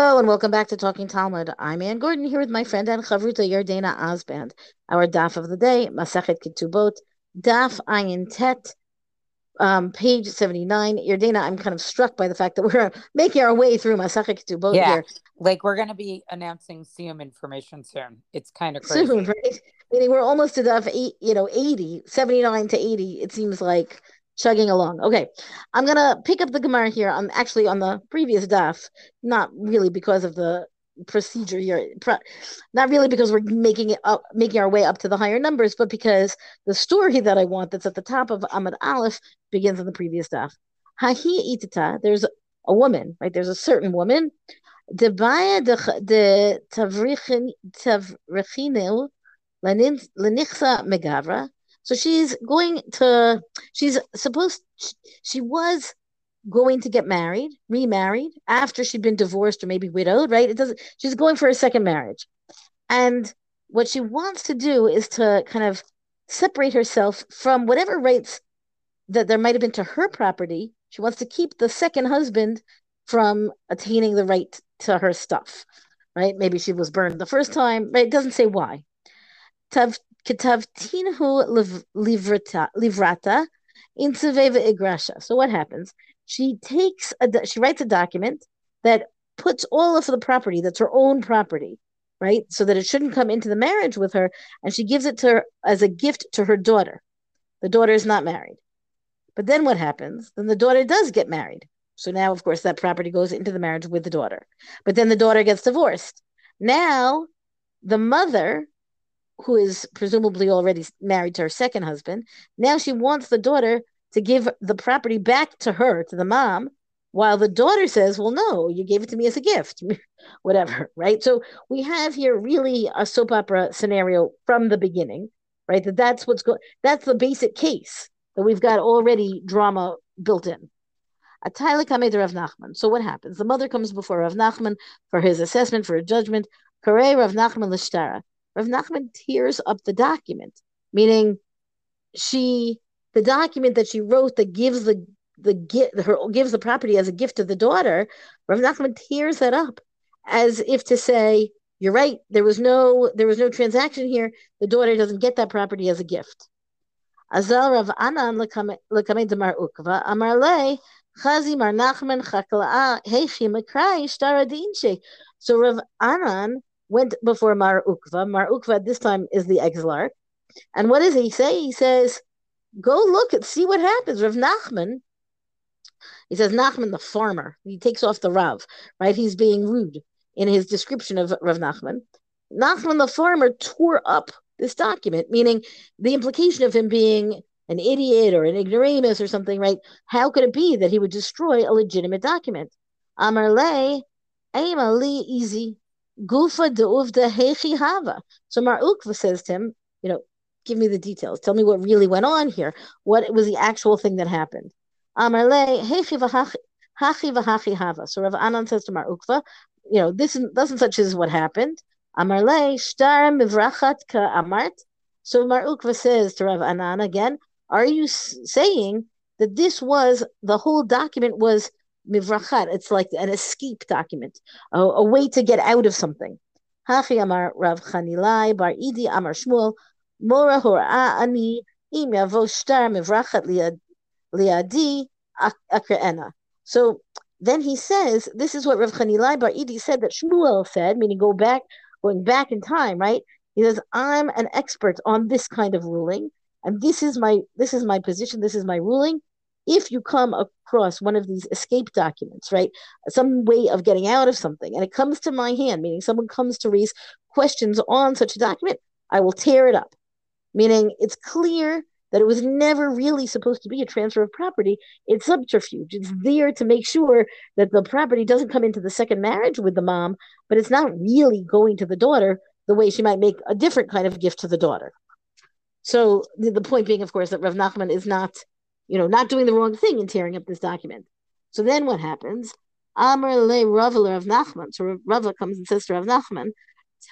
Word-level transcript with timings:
Hello 0.00 0.20
and 0.20 0.28
welcome 0.28 0.52
back 0.52 0.68
to 0.68 0.76
Talking 0.76 1.08
Talmud. 1.08 1.50
I'm 1.58 1.82
Ann 1.82 1.98
Gordon 1.98 2.24
here 2.24 2.38
with 2.38 2.50
my 2.50 2.62
friend 2.62 2.88
and 2.88 3.02
Chavruta 3.02 3.40
Yardena 3.40 3.98
Osband. 3.98 4.52
Our 4.88 5.08
daf 5.08 5.36
of 5.36 5.48
the 5.48 5.56
day, 5.56 5.88
Masachet 5.90 6.36
Ketubot, 6.40 6.92
daf 7.36 7.80
Ayin 7.88 8.26
Tet, 8.30 8.76
um, 9.58 9.90
page 9.90 10.28
79. 10.28 10.98
Yardena, 10.98 11.40
I'm 11.40 11.58
kind 11.58 11.74
of 11.74 11.80
struck 11.80 12.16
by 12.16 12.28
the 12.28 12.36
fact 12.36 12.54
that 12.54 12.62
we're 12.62 12.92
making 13.12 13.42
our 13.42 13.52
way 13.52 13.76
through 13.76 13.96
Masachet 13.96 14.40
Ketubot 14.40 14.76
yeah, 14.76 14.86
here. 14.86 15.04
like 15.40 15.64
we're 15.64 15.74
going 15.74 15.88
to 15.88 15.94
be 15.94 16.22
announcing 16.30 16.84
Sium 16.84 17.20
information 17.20 17.82
soon. 17.82 18.22
It's 18.32 18.52
kind 18.52 18.76
of 18.76 18.84
crazy. 18.84 19.04
Soon, 19.04 19.24
right? 19.24 19.60
Meaning 19.90 20.10
we're 20.10 20.20
almost 20.20 20.54
to 20.54 20.62
daf 20.62 20.86
eight, 20.94 21.14
you 21.20 21.34
know, 21.34 21.48
80, 21.50 22.04
79 22.06 22.68
to 22.68 22.78
80. 22.78 23.20
It 23.20 23.32
seems 23.32 23.60
like 23.60 24.00
chugging 24.38 24.70
along. 24.70 25.00
Okay, 25.00 25.26
I'm 25.74 25.84
gonna 25.84 26.20
pick 26.24 26.40
up 26.40 26.50
the 26.50 26.60
Gemara 26.60 26.90
here. 26.90 27.10
I'm 27.10 27.30
actually 27.32 27.66
on 27.66 27.80
the 27.80 28.00
previous 28.10 28.46
daf, 28.46 28.88
not 29.22 29.50
really 29.52 29.90
because 29.90 30.24
of 30.24 30.34
the 30.34 30.66
procedure 31.06 31.58
here, 31.58 31.94
not 32.74 32.90
really 32.90 33.08
because 33.08 33.30
we're 33.30 33.40
making 33.40 33.90
it 33.90 34.00
up, 34.04 34.22
making 34.34 34.60
our 34.60 34.68
way 34.68 34.84
up 34.84 34.98
to 34.98 35.08
the 35.08 35.16
higher 35.16 35.38
numbers, 35.38 35.74
but 35.76 35.90
because 35.90 36.36
the 36.66 36.74
story 36.74 37.20
that 37.20 37.38
I 37.38 37.44
want 37.44 37.70
that's 37.70 37.86
at 37.86 37.94
the 37.94 38.02
top 38.02 38.30
of 38.30 38.40
Amud 38.42 38.74
Aleph 38.82 39.20
begins 39.52 39.80
on 39.80 39.86
the 39.86 39.92
previous 39.92 40.28
daf. 40.28 40.52
Hahi 41.00 41.56
itita. 41.56 41.98
There's 42.02 42.24
a 42.24 42.74
woman, 42.74 43.16
right? 43.20 43.32
There's 43.32 43.48
a 43.48 43.54
certain 43.54 43.92
woman. 43.92 44.30
Debaya 44.92 45.64
de 45.64 46.58
tavrichinil 47.84 49.08
lenichsa 49.64 50.84
megavra 50.86 51.48
so 51.88 51.94
she's 51.94 52.36
going 52.46 52.82
to, 52.92 53.40
she's 53.72 53.98
supposed, 54.14 54.60
she 55.22 55.40
was 55.40 55.94
going 56.50 56.82
to 56.82 56.90
get 56.90 57.06
married, 57.06 57.50
remarried 57.70 58.30
after 58.46 58.84
she'd 58.84 59.00
been 59.00 59.16
divorced 59.16 59.64
or 59.64 59.68
maybe 59.68 59.88
widowed, 59.88 60.30
right? 60.30 60.50
It 60.50 60.58
doesn't, 60.58 60.78
she's 60.98 61.14
going 61.14 61.36
for 61.36 61.48
a 61.48 61.54
second 61.54 61.84
marriage. 61.84 62.28
And 62.90 63.32
what 63.68 63.88
she 63.88 64.00
wants 64.00 64.42
to 64.42 64.54
do 64.54 64.86
is 64.86 65.08
to 65.08 65.42
kind 65.46 65.64
of 65.64 65.82
separate 66.28 66.74
herself 66.74 67.24
from 67.30 67.64
whatever 67.64 67.98
rights 67.98 68.42
that 69.08 69.26
there 69.26 69.38
might 69.38 69.54
have 69.54 69.62
been 69.62 69.72
to 69.72 69.84
her 69.84 70.10
property. 70.10 70.72
She 70.90 71.00
wants 71.00 71.16
to 71.20 71.26
keep 71.26 71.56
the 71.56 71.70
second 71.70 72.04
husband 72.04 72.60
from 73.06 73.50
attaining 73.70 74.14
the 74.14 74.26
right 74.26 74.60
to 74.80 74.98
her 74.98 75.14
stuff, 75.14 75.64
right? 76.14 76.34
Maybe 76.36 76.58
she 76.58 76.74
was 76.74 76.90
burned 76.90 77.18
the 77.18 77.24
first 77.24 77.54
time, 77.54 77.90
right? 77.94 78.08
It 78.08 78.12
doesn't 78.12 78.32
say 78.32 78.44
why. 78.44 78.84
Tav 79.70 79.96
Ketavtinhu 80.28 81.84
livrata 81.96 83.46
in 83.96 84.12
igrasha. 84.12 85.22
So 85.22 85.34
what 85.36 85.50
happens? 85.50 85.94
She 86.26 86.56
takes 86.56 87.14
a 87.20 87.46
she 87.46 87.60
writes 87.60 87.80
a 87.80 87.86
document 87.86 88.44
that 88.84 89.06
puts 89.38 89.64
all 89.72 89.96
of 89.96 90.04
the 90.04 90.18
property 90.18 90.60
that's 90.60 90.80
her 90.80 90.90
own 90.92 91.22
property, 91.22 91.78
right? 92.20 92.42
So 92.50 92.66
that 92.66 92.76
it 92.76 92.84
shouldn't 92.86 93.14
come 93.14 93.30
into 93.30 93.48
the 93.48 93.56
marriage 93.56 93.96
with 93.96 94.12
her, 94.12 94.30
and 94.62 94.74
she 94.74 94.84
gives 94.84 95.06
it 95.06 95.16
to 95.18 95.28
her 95.28 95.44
as 95.64 95.80
a 95.80 95.88
gift 95.88 96.26
to 96.32 96.44
her 96.44 96.58
daughter. 96.58 97.00
The 97.62 97.70
daughter 97.70 97.92
is 97.92 98.04
not 98.04 98.24
married. 98.24 98.58
But 99.34 99.46
then 99.46 99.64
what 99.64 99.78
happens? 99.78 100.30
Then 100.36 100.46
the 100.46 100.56
daughter 100.56 100.84
does 100.84 101.10
get 101.10 101.28
married. 101.28 101.66
So 101.94 102.10
now, 102.10 102.32
of 102.32 102.44
course, 102.44 102.62
that 102.62 102.76
property 102.76 103.10
goes 103.10 103.32
into 103.32 103.50
the 103.50 103.58
marriage 103.58 103.86
with 103.86 104.04
the 104.04 104.10
daughter. 104.10 104.46
But 104.84 104.94
then 104.94 105.08
the 105.08 105.16
daughter 105.16 105.42
gets 105.42 105.62
divorced. 105.62 106.22
Now, 106.60 107.26
the 107.82 107.98
mother 107.98 108.66
who 109.44 109.56
is 109.56 109.88
presumably 109.94 110.50
already 110.50 110.84
married 111.00 111.34
to 111.36 111.42
her 111.42 111.48
second 111.48 111.84
husband, 111.84 112.26
now 112.56 112.78
she 112.78 112.92
wants 112.92 113.28
the 113.28 113.38
daughter 113.38 113.82
to 114.12 114.20
give 114.20 114.48
the 114.60 114.74
property 114.74 115.18
back 115.18 115.56
to 115.58 115.72
her, 115.72 116.04
to 116.04 116.16
the 116.16 116.24
mom, 116.24 116.70
while 117.12 117.38
the 117.38 117.48
daughter 117.48 117.86
says, 117.86 118.18
Well, 118.18 118.30
no, 118.30 118.68
you 118.68 118.84
gave 118.84 119.02
it 119.02 119.08
to 119.10 119.16
me 119.16 119.26
as 119.26 119.36
a 119.36 119.40
gift, 119.40 119.82
whatever, 120.42 120.90
right? 120.96 121.22
So 121.22 121.42
we 121.68 121.82
have 121.82 122.14
here 122.14 122.36
really 122.36 122.90
a 122.94 123.06
soap 123.06 123.32
opera 123.32 123.72
scenario 123.72 124.30
from 124.46 124.68
the 124.68 124.78
beginning, 124.78 125.30
right? 125.66 125.82
That 125.82 125.96
that's 125.96 126.26
what's 126.26 126.42
going, 126.42 126.60
that's 126.82 127.04
the 127.04 127.14
basic 127.14 127.54
case 127.54 128.08
that 128.36 128.42
we've 128.42 128.60
got 128.60 128.78
already 128.78 129.42
drama 129.44 129.96
built 130.22 130.46
in. 130.46 130.70
Atayla 131.46 131.86
Kamed 131.86 132.14
Rav 132.14 132.32
Nachman. 132.32 132.76
So 132.76 132.88
what 132.88 133.02
happens? 133.02 133.38
The 133.38 133.44
mother 133.44 133.68
comes 133.68 133.92
before 133.92 134.18
Rav 134.18 134.34
Nachman 134.34 134.74
for 135.10 135.20
his 135.20 135.40
assessment, 135.40 135.86
for 135.86 135.96
a 135.96 136.02
judgment. 136.02 136.46
Kare 136.84 137.16
Rav 137.16 137.32
Nachman. 137.32 137.70
Rav 138.58 138.66
Nachman 138.66 139.12
tears 139.14 139.60
up 139.66 139.84
the 139.84 139.92
document, 139.92 140.60
meaning 140.92 141.38
she 142.16 142.80
the 143.14 143.22
document 143.22 143.76
that 143.76 143.86
she 143.86 144.00
wrote 144.00 144.34
that 144.34 144.52
gives 144.52 144.82
the 144.82 145.06
the 145.38 145.54
gift 145.54 146.00
her 146.00 146.16
gives 146.32 146.50
the 146.50 146.58
property 146.58 146.98
as 146.98 147.06
a 147.06 147.12
gift 147.12 147.36
to 147.36 147.44
the 147.44 147.54
daughter. 147.54 148.08
Rav 148.48 148.58
Nachman 148.58 148.96
tears 148.96 149.38
that 149.38 149.54
up 149.54 149.80
as 150.26 150.58
if 150.58 150.82
to 150.86 150.96
say, 150.96 151.52
"You're 151.78 151.92
right. 151.92 152.18
There 152.30 152.42
was 152.42 152.58
no 152.58 153.12
there 153.14 153.28
was 153.28 153.38
no 153.38 153.48
transaction 153.48 154.08
here. 154.08 154.32
The 154.60 154.66
daughter 154.66 154.96
doesn't 154.96 155.20
get 155.20 155.36
that 155.36 155.50
property 155.50 155.88
as 155.88 156.00
a 156.00 156.04
gift." 156.16 156.48
Azal 157.32 157.70
Rav 157.70 157.92
Anan 157.96 158.38
lekamed 158.38 159.38
Mar 159.38 159.54
Ukva 159.54 160.02
Amar 160.04 160.36
Le 160.36 160.78
Chazi 161.22 161.56
Mar 161.56 161.72
Nachman 161.72 162.22
Chakla 162.24 163.00
Heichi 163.06 163.46
Makrai 163.48 164.08
Shtaradinche. 164.12 164.98
So 165.38 165.60
Rav 165.60 165.78
Anan 166.00 166.60
went 166.88 167.14
before 167.24 167.54
Mar 167.54 167.84
Ukva. 167.86 168.28
Mar 168.28 168.48
Ukva 168.48 168.84
this 168.84 168.98
time 168.98 169.26
is 169.32 169.46
the 169.46 169.60
exilarch. 169.60 170.10
And 170.74 170.88
what 170.88 171.00
does 171.00 171.14
he 171.14 171.30
say? 171.30 171.60
He 171.60 171.72
says, 171.72 172.20
Go 172.80 172.96
look 172.96 173.32
and 173.32 173.44
see 173.44 173.64
what 173.64 173.80
happens. 173.80 174.22
Rav 174.22 174.34
Nachman, 174.34 175.00
he 176.28 176.36
says, 176.36 176.52
Nachman 176.52 176.90
the 176.90 176.98
farmer. 176.98 177.56
He 177.64 177.78
takes 177.78 178.02
off 178.02 178.20
the 178.20 178.30
Rav, 178.30 178.66
right? 179.00 179.16
He's 179.16 179.36
being 179.36 179.66
rude 179.66 179.98
in 180.36 180.48
his 180.48 180.66
description 180.66 181.18
of 181.18 181.32
Rav 181.40 181.58
Nachman. 181.58 182.02
Nachman 182.52 182.98
the 182.98 183.08
farmer 183.08 183.50
tore 183.50 184.02
up 184.04 184.30
this 184.58 184.74
document, 184.74 185.30
meaning 185.30 185.62
the 185.98 186.14
implication 186.14 186.64
of 186.64 186.74
him 186.74 186.88
being 186.88 187.42
an 187.68 187.78
idiot 187.78 188.34
or 188.34 188.44
an 188.44 188.56
ignoramus 188.56 189.20
or 189.20 189.26
something, 189.26 189.60
right? 189.60 189.78
How 190.06 190.30
could 190.30 190.44
it 190.44 190.52
be 190.52 190.76
that 190.76 190.90
he 190.90 190.98
would 190.98 191.10
destroy 191.10 191.68
a 191.68 191.72
legitimate 191.72 192.22
document? 192.22 192.74
Amar 193.16 193.52
le, 193.52 194.02
aim 194.54 194.78
ali 194.78 195.18
easy. 195.28 195.76
Gufa 196.26 196.70
hechi 196.70 197.76
hava. 197.76 198.20
So 198.48 198.60
Mar 198.60 198.80
Ukva 198.80 199.14
says 199.14 199.42
to 199.44 199.52
him, 199.52 199.74
you 200.02 200.08
know, 200.08 200.20
give 200.64 200.78
me 200.78 200.88
the 200.88 200.98
details. 200.98 201.40
Tell 201.40 201.54
me 201.54 201.64
what 201.64 201.82
really 201.82 202.06
went 202.06 202.26
on 202.26 202.48
here. 202.48 202.74
What 203.04 203.32
was 203.32 203.46
the 203.46 203.56
actual 203.56 203.96
thing 203.96 204.16
that 204.16 204.28
happened? 204.28 204.72
Amarle 205.16 205.82
hechi 205.82 206.18
hachi 207.00 207.32
v'hachi 207.32 207.74
hava. 207.74 208.06
So 208.06 208.22
Rav 208.22 208.34
Anan 208.34 208.66
says 208.66 208.84
to 208.84 208.92
Mar 208.92 209.06
Ukva, 209.06 209.42
you 209.90 210.00
know, 210.00 210.12
this 210.12 210.38
doesn't 210.54 210.78
such 210.78 210.98
as 210.98 211.14
what 211.14 211.30
happened. 211.30 211.78
Amarle 212.18 212.80
shtar 212.80 213.30
mivrachat 213.30 213.96
ka 214.08 214.18
amart. 214.42 214.76
So 215.22 215.46
Mar 215.46 215.64
Ukva 215.64 215.94
says 215.94 216.34
to 216.34 216.44
Rav 216.44 216.60
Anan 216.62 217.00
again, 217.00 217.38
are 217.70 217.86
you 217.86 218.06
saying 218.06 219.06
that 219.38 219.56
this 219.56 219.80
was 219.80 220.24
the 220.42 220.58
whole 220.58 220.82
document 220.82 221.38
was 221.38 221.70
mivrachat. 222.08 222.72
It's 222.72 222.90
like 222.90 223.08
an 223.12 223.28
escape 223.28 223.84
document, 223.88 224.40
a, 224.72 224.80
a 224.80 225.04
way 225.04 225.28
to 225.28 225.42
get 225.42 225.58
out 225.58 225.86
of 225.86 225.94
something. 225.94 226.38
Hachi 226.88 227.22
amar 227.22 227.52
Rav 227.54 227.82
Chanilai 227.82 228.56
bar 228.56 228.72
Idi 228.72 229.08
amar 229.10 229.34
Shmuel 229.34 229.74
mora 230.20 230.58
hora 230.58 230.84
ani 231.20 231.62
im 231.92 232.10
yavo 232.12 232.48
shtar 232.50 232.88
mivrachat 232.88 233.78
liadi 234.34 235.06
akrena. 235.70 236.32
So 236.64 237.00
then 237.40 237.60
he 237.60 237.76
says, 237.76 238.28
this 238.34 238.54
is 238.54 238.66
what 238.66 238.78
Rav 238.78 238.92
Chanilai 238.92 239.38
bar 239.38 239.50
Idi 239.50 239.80
said 239.80 240.00
that 240.00 240.12
Shmuel 240.12 240.66
said, 240.66 240.96
meaning 240.96 241.18
go 241.18 241.32
back, 241.32 241.62
going 242.02 242.24
back 242.24 242.50
in 242.52 242.60
time, 242.60 242.98
right? 242.98 243.22
He 243.54 243.62
says, 243.62 243.80
I'm 243.92 244.28
an 244.30 244.48
expert 244.52 244.96
on 245.04 245.28
this 245.28 245.48
kind 245.48 245.74
of 245.74 245.84
ruling, 245.84 246.30
and 246.64 246.80
this 246.80 247.02
is 247.02 247.18
my 247.18 247.40
this 247.56 247.74
is 247.74 247.84
my 247.84 247.98
position, 247.98 248.40
this 248.40 248.54
is 248.54 248.64
my 248.64 248.76
ruling 248.76 249.20
if 249.68 249.90
you 249.90 250.00
come 250.00 250.34
across 250.34 251.00
one 251.00 251.14
of 251.14 251.26
these 251.26 251.46
escape 251.52 251.92
documents, 251.92 252.50
right, 252.50 252.70
some 253.08 253.44
way 253.44 253.68
of 253.68 253.84
getting 253.84 254.08
out 254.08 254.28
of 254.28 254.36
something, 254.36 254.74
and 254.74 254.82
it 254.82 254.92
comes 254.92 255.20
to 255.20 255.32
my 255.32 255.52
hand, 255.52 255.82
meaning 255.82 256.00
someone 256.00 256.26
comes 256.26 256.58
to 256.58 256.70
raise 256.70 256.92
questions 257.28 257.80
on 257.88 258.14
such 258.14 258.34
a 258.34 258.38
document, 258.38 258.80
I 259.10 259.20
will 259.20 259.32
tear 259.32 259.68
it 259.68 259.74
up. 259.74 259.94
Meaning 260.54 260.90
it's 260.98 261.14
clear 261.14 261.84
that 262.10 262.20
it 262.20 262.26
was 262.26 262.42
never 262.42 262.90
really 262.90 263.26
supposed 263.26 263.62
to 263.62 263.68
be 263.68 263.82
a 263.82 263.86
transfer 263.86 264.22
of 264.22 264.32
property. 264.32 264.78
It's 265.06 265.26
subterfuge. 265.26 265.92
It's 265.92 266.10
there 266.22 266.52
to 266.52 266.64
make 266.64 266.86
sure 266.86 267.26
that 267.56 267.70
the 267.70 267.82
property 267.82 268.24
doesn't 268.24 268.50
come 268.50 268.64
into 268.64 268.80
the 268.80 268.90
second 268.90 269.20
marriage 269.20 269.58
with 269.58 269.74
the 269.74 269.82
mom, 269.82 270.16
but 270.48 270.56
it's 270.56 270.70
not 270.70 270.90
really 270.98 271.44
going 271.48 271.76
to 271.76 271.86
the 271.86 271.96
daughter 271.96 272.40
the 272.66 272.74
way 272.74 272.90
she 272.90 273.02
might 273.02 273.18
make 273.18 273.36
a 273.46 273.54
different 273.54 273.90
kind 273.90 274.06
of 274.06 274.20
gift 274.20 274.40
to 274.40 274.48
the 274.48 274.56
daughter. 274.56 274.92
So 275.82 276.22
the, 276.36 276.60
point 276.60 276.86
being, 276.86 277.02
of 277.02 277.12
course, 277.12 277.30
that 277.30 277.40
Rav 277.40 277.54
Nachman 277.54 277.90
is 277.90 278.06
not 278.06 278.36
you 278.88 278.98
know, 278.98 279.06
not 279.06 279.28
doing 279.28 279.46
the 279.46 279.52
wrong 279.52 279.76
thing 279.76 280.00
and 280.00 280.08
tearing 280.08 280.36
up 280.36 280.46
this 280.46 280.58
document. 280.58 281.06
So 281.50 281.62
then 281.62 281.86
what 281.86 282.00
happens? 282.00 282.52
Amr 282.96 283.36
le 283.36 283.66
Rav 283.66 283.94
of 283.94 284.24
Nachman. 284.24 284.72
So 284.72 284.98
Rav 285.06 285.32
comes 285.38 285.58
and 285.58 285.66
says 285.66 285.86
to 285.86 285.94
Rav 285.94 286.06
Nachman, 286.06 286.50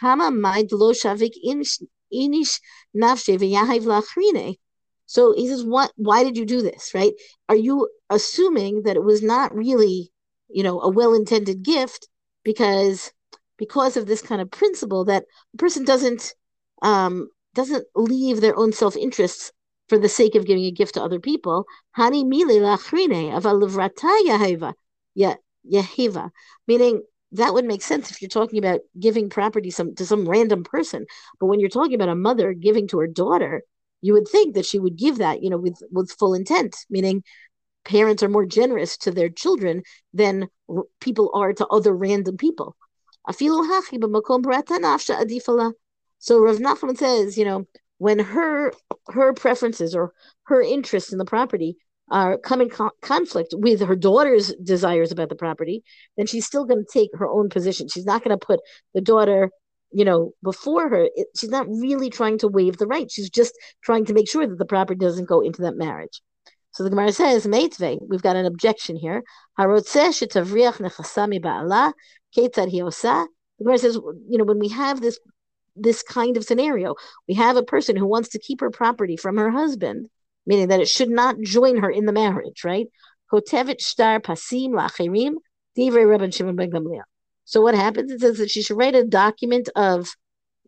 Tama 0.01 0.31
maid 0.33 0.73
lo 0.73 0.93
shavik 0.93 1.35
inish 1.47 2.61
nafshe 2.95 3.39
v'yahiv 3.39 3.85
lachrine. 3.85 4.57
So 5.07 5.33
he 5.33 5.47
says, 5.47 5.65
"What? 5.65 5.93
Why 5.97 6.25
did 6.25 6.37
you 6.37 6.45
do 6.45 6.63
this? 6.63 6.93
Right? 6.93 7.13
Are 7.49 7.55
you 7.55 7.89
assuming 8.11 8.83
that 8.83 8.97
it 8.97 9.05
was 9.05 9.23
not 9.23 9.55
really, 9.55 10.11
you 10.49 10.65
know, 10.65 10.81
a 10.81 10.91
well-intended 10.91 11.63
gift 11.63 12.09
because 12.43 13.13
because 13.57 13.97
of 13.97 14.07
this 14.07 14.23
kind 14.23 14.41
of 14.41 14.51
principle 14.51 15.05
that 15.05 15.25
a 15.55 15.57
person 15.57 15.85
doesn't 15.85 16.35
um, 16.83 17.29
doesn't 17.55 17.87
leave 17.95 18.41
their 18.41 18.57
own 18.57 18.73
self 18.73 18.97
interests 18.97 19.53
for 19.89 19.99
the 19.99 20.09
sake 20.09 20.35
of 20.35 20.47
giving 20.47 20.65
a 20.65 20.71
gift 20.71 20.95
to 20.95 21.03
other 21.03 21.21
people. 21.21 21.67
Hani 21.97 22.25
yahiva, 25.73 26.31
meaning 26.67 27.03
that 27.33 27.53
would 27.55 27.65
make 27.65 27.83
sense 27.83 28.11
if 28.11 28.23
you're 28.23 28.29
talking 28.29 28.59
about 28.59 28.81
giving 28.99 29.29
property 29.29 29.71
some 29.71 29.95
to 29.95 30.07
some 30.07 30.29
random 30.29 30.65
person. 30.65 31.07
But 31.41 31.47
when 31.47 31.61
you're 31.61 31.69
talking 31.69 31.95
about 31.95 32.09
a 32.09 32.15
mother 32.15 32.53
giving 32.53 32.87
to 32.89 32.99
her 33.01 33.07
daughter, 33.07 33.63
you 34.01 34.13
would 34.13 34.29
think 34.29 34.55
that 34.55 34.67
she 34.67 34.79
would 34.79 34.97
give 34.97 35.19
that, 35.19 35.43
you 35.43 35.51
know, 35.51 35.59
with 35.59 35.83
with 35.91 36.13
full 36.13 36.35
intent, 36.35 36.77
meaning 36.89 37.25
parents 37.85 38.23
are 38.23 38.29
more 38.29 38.47
generous 38.47 38.97
to 38.99 39.11
their 39.11 39.29
children 39.29 39.83
than 40.13 40.49
people 41.01 41.31
are 41.35 41.53
to 41.53 41.67
other 41.69 41.95
random 41.95 42.37
people. 42.37 42.77
So 43.29 43.59
Rav 46.39 46.57
Nachman 46.59 46.97
says, 46.97 47.39
you 47.39 47.45
know, 47.45 47.67
when 47.99 48.19
her 48.19 48.73
her 49.09 49.33
preferences 49.33 49.95
or 49.95 50.13
her 50.45 50.61
interests 50.61 51.13
in 51.13 51.19
the 51.19 51.25
property 51.25 51.77
are 52.11 52.39
coming 52.39 52.69
co- 52.69 52.91
conflict 53.03 53.55
with 53.57 53.81
her 53.81 53.97
daughter's 53.97 54.55
desires 54.63 55.11
about 55.11 55.29
the 55.29 55.35
property, 55.35 55.83
then 56.17 56.27
she's 56.27 56.47
still 56.47 56.65
going 56.65 56.85
to 56.85 56.93
take 56.93 57.11
her 57.15 57.27
own 57.27 57.49
position. 57.49 57.89
She's 57.89 58.07
not 58.07 58.23
going 58.23 58.39
to 58.39 58.47
put 58.47 58.61
the 58.95 59.01
daughter, 59.01 59.51
you 59.93 60.05
know, 60.05 60.33
before 60.43 60.89
her. 60.89 61.09
It, 61.15 61.29
she's 61.37 61.51
not 61.51 61.69
really 61.69 62.11
trying 62.11 62.39
to 62.39 62.49
waive 62.49 62.79
the 62.79 62.87
right. 62.87 63.11
She's 63.11 63.31
just 63.31 63.55
trying 63.83 64.05
to 64.07 64.15
make 64.15 64.29
sure 64.29 64.47
that 64.47 64.59
the 64.59 64.65
property 64.65 64.99
doesn't 64.99 65.29
go 65.29 65.41
into 65.41 65.63
that 65.63 65.77
marriage. 65.77 66.23
So 66.73 66.85
the 66.85 66.91
Gemara 66.91 67.11
says, 67.11 67.47
Meitvei, 67.47 67.99
we've 68.07 68.23
got 68.23 68.37
an 68.37 68.45
objection 68.45 68.97
here. 68.97 69.23
The 69.57 69.65
Gemara 69.65 69.81
says, 73.79 73.95
you 73.95 74.39
know, 74.39 74.45
when 74.45 74.59
we 74.59 74.69
have 74.69 75.01
this 75.01 75.19
this 75.77 76.03
kind 76.03 76.37
of 76.37 76.45
scenario, 76.45 76.95
we 77.29 77.35
have 77.35 77.57
a 77.57 77.63
person 77.63 77.97
who 77.97 78.07
wants 78.07 78.31
to 78.31 78.39
keep 78.39 78.61
her 78.61 78.71
property 78.71 79.17
from 79.17 79.37
her 79.37 79.51
husband, 79.51 80.09
meaning 80.47 80.69
that 80.69 80.81
it 80.81 80.89
should 80.89 81.11
not 81.11 81.41
join 81.41 81.79
her 81.79 81.91
in 81.91 82.07
the 82.07 82.13
marriage, 82.13 82.65
right? 82.65 82.87
shtar 83.33 84.21
pasim 84.21 85.35
divrei 85.77 86.35
Shimon 86.35 86.57
ben 86.57 86.71
Gamliel. 86.71 87.03
So 87.45 87.61
what 87.61 87.75
happens? 87.75 88.11
It 88.11 88.21
says 88.21 88.39
that 88.39 88.51
she 88.51 88.63
should 88.63 88.77
write 88.77 88.95
a 88.95 89.05
document 89.05 89.69
of 89.77 90.09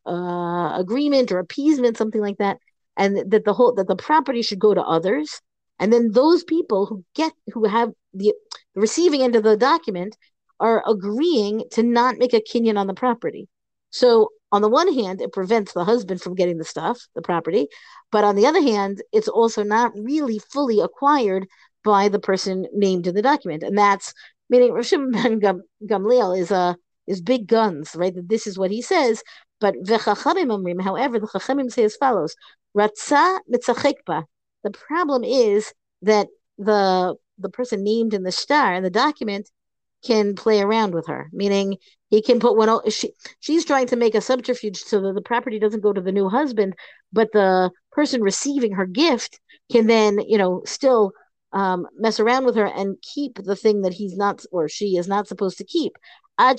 uh, 0.06 0.72
agreement 0.76 1.32
or 1.32 1.38
appeasement, 1.38 1.96
something 1.96 2.20
like 2.20 2.38
that, 2.38 2.58
and 2.96 3.30
that 3.30 3.44
the 3.44 3.52
whole 3.52 3.74
that 3.74 3.88
the 3.88 3.96
property 3.96 4.42
should 4.42 4.58
go 4.58 4.74
to 4.74 4.82
others, 4.82 5.40
and 5.78 5.92
then 5.92 6.12
those 6.12 6.44
people 6.44 6.86
who 6.86 7.04
get 7.14 7.32
who 7.52 7.66
have 7.66 7.90
the, 8.14 8.34
the 8.74 8.80
receiving 8.80 9.22
end 9.22 9.36
of 9.36 9.42
the 9.42 9.56
document 9.56 10.16
are 10.60 10.82
agreeing 10.86 11.64
to 11.72 11.82
not 11.82 12.16
make 12.18 12.34
a 12.34 12.40
kinyan 12.40 12.78
on 12.78 12.86
the 12.86 12.94
property. 12.94 13.48
So 13.90 14.30
on 14.50 14.62
the 14.62 14.68
one 14.68 14.92
hand, 14.92 15.20
it 15.20 15.32
prevents 15.32 15.72
the 15.72 15.84
husband 15.84 16.22
from 16.22 16.34
getting 16.34 16.58
the 16.58 16.64
stuff, 16.64 17.06
the 17.14 17.22
property, 17.22 17.68
but 18.10 18.24
on 18.24 18.36
the 18.36 18.46
other 18.46 18.62
hand, 18.62 19.02
it's 19.12 19.28
also 19.28 19.62
not 19.62 19.92
really 19.94 20.38
fully 20.38 20.80
acquired 20.80 21.46
by 21.84 22.08
the 22.08 22.18
person 22.18 22.66
named 22.72 23.06
in 23.06 23.14
the 23.14 23.22
document, 23.22 23.62
and 23.62 23.76
that's 23.76 24.12
meaning 24.50 24.80
Shimon 24.82 25.12
ben 25.40 25.62
Gamliel 25.86 26.38
is 26.38 26.50
a 26.50 26.56
uh, 26.56 26.74
is 27.06 27.22
big 27.22 27.46
guns, 27.46 27.96
right? 27.96 28.14
That 28.14 28.28
this 28.28 28.46
is 28.46 28.58
what 28.58 28.70
he 28.70 28.82
says. 28.82 29.22
But 29.60 29.74
amrim, 29.74 30.82
however, 30.82 31.18
the 31.18 31.26
chachamim 31.26 31.72
say 31.72 31.84
as 31.84 31.96
follows: 31.96 32.36
Ratza 32.76 33.40
mitzachekba. 33.52 34.24
The 34.62 34.70
problem 34.70 35.24
is 35.24 35.72
that 36.02 36.28
the 36.58 37.16
the 37.38 37.48
person 37.48 37.82
named 37.82 38.14
in 38.14 38.24
the 38.24 38.32
shtar 38.32 38.74
in 38.74 38.82
the 38.82 38.90
document 38.90 39.50
can 40.04 40.34
play 40.34 40.60
around 40.60 40.94
with 40.94 41.06
her, 41.06 41.28
meaning 41.32 41.76
he 42.10 42.22
can 42.22 42.40
put 42.40 42.56
one. 42.56 42.90
She, 42.90 43.12
she's 43.40 43.64
trying 43.64 43.86
to 43.88 43.96
make 43.96 44.14
a 44.14 44.20
subterfuge 44.20 44.76
so 44.76 45.00
that 45.00 45.14
the 45.14 45.22
property 45.22 45.58
doesn't 45.58 45.82
go 45.82 45.92
to 45.92 46.00
the 46.00 46.12
new 46.12 46.28
husband, 46.28 46.74
but 47.12 47.32
the 47.32 47.70
person 47.92 48.22
receiving 48.22 48.72
her 48.72 48.86
gift 48.86 49.40
can 49.70 49.86
then, 49.86 50.18
you 50.26 50.38
know, 50.38 50.62
still 50.64 51.12
um, 51.52 51.86
mess 51.96 52.20
around 52.20 52.44
with 52.44 52.56
her 52.56 52.66
and 52.66 52.96
keep 53.02 53.42
the 53.42 53.56
thing 53.56 53.82
that 53.82 53.92
he's 53.94 54.16
not 54.16 54.44
or 54.52 54.68
she 54.68 54.96
is 54.96 55.08
not 55.08 55.26
supposed 55.28 55.58
to 55.58 55.64
keep. 55.64 55.92
So 56.38 56.54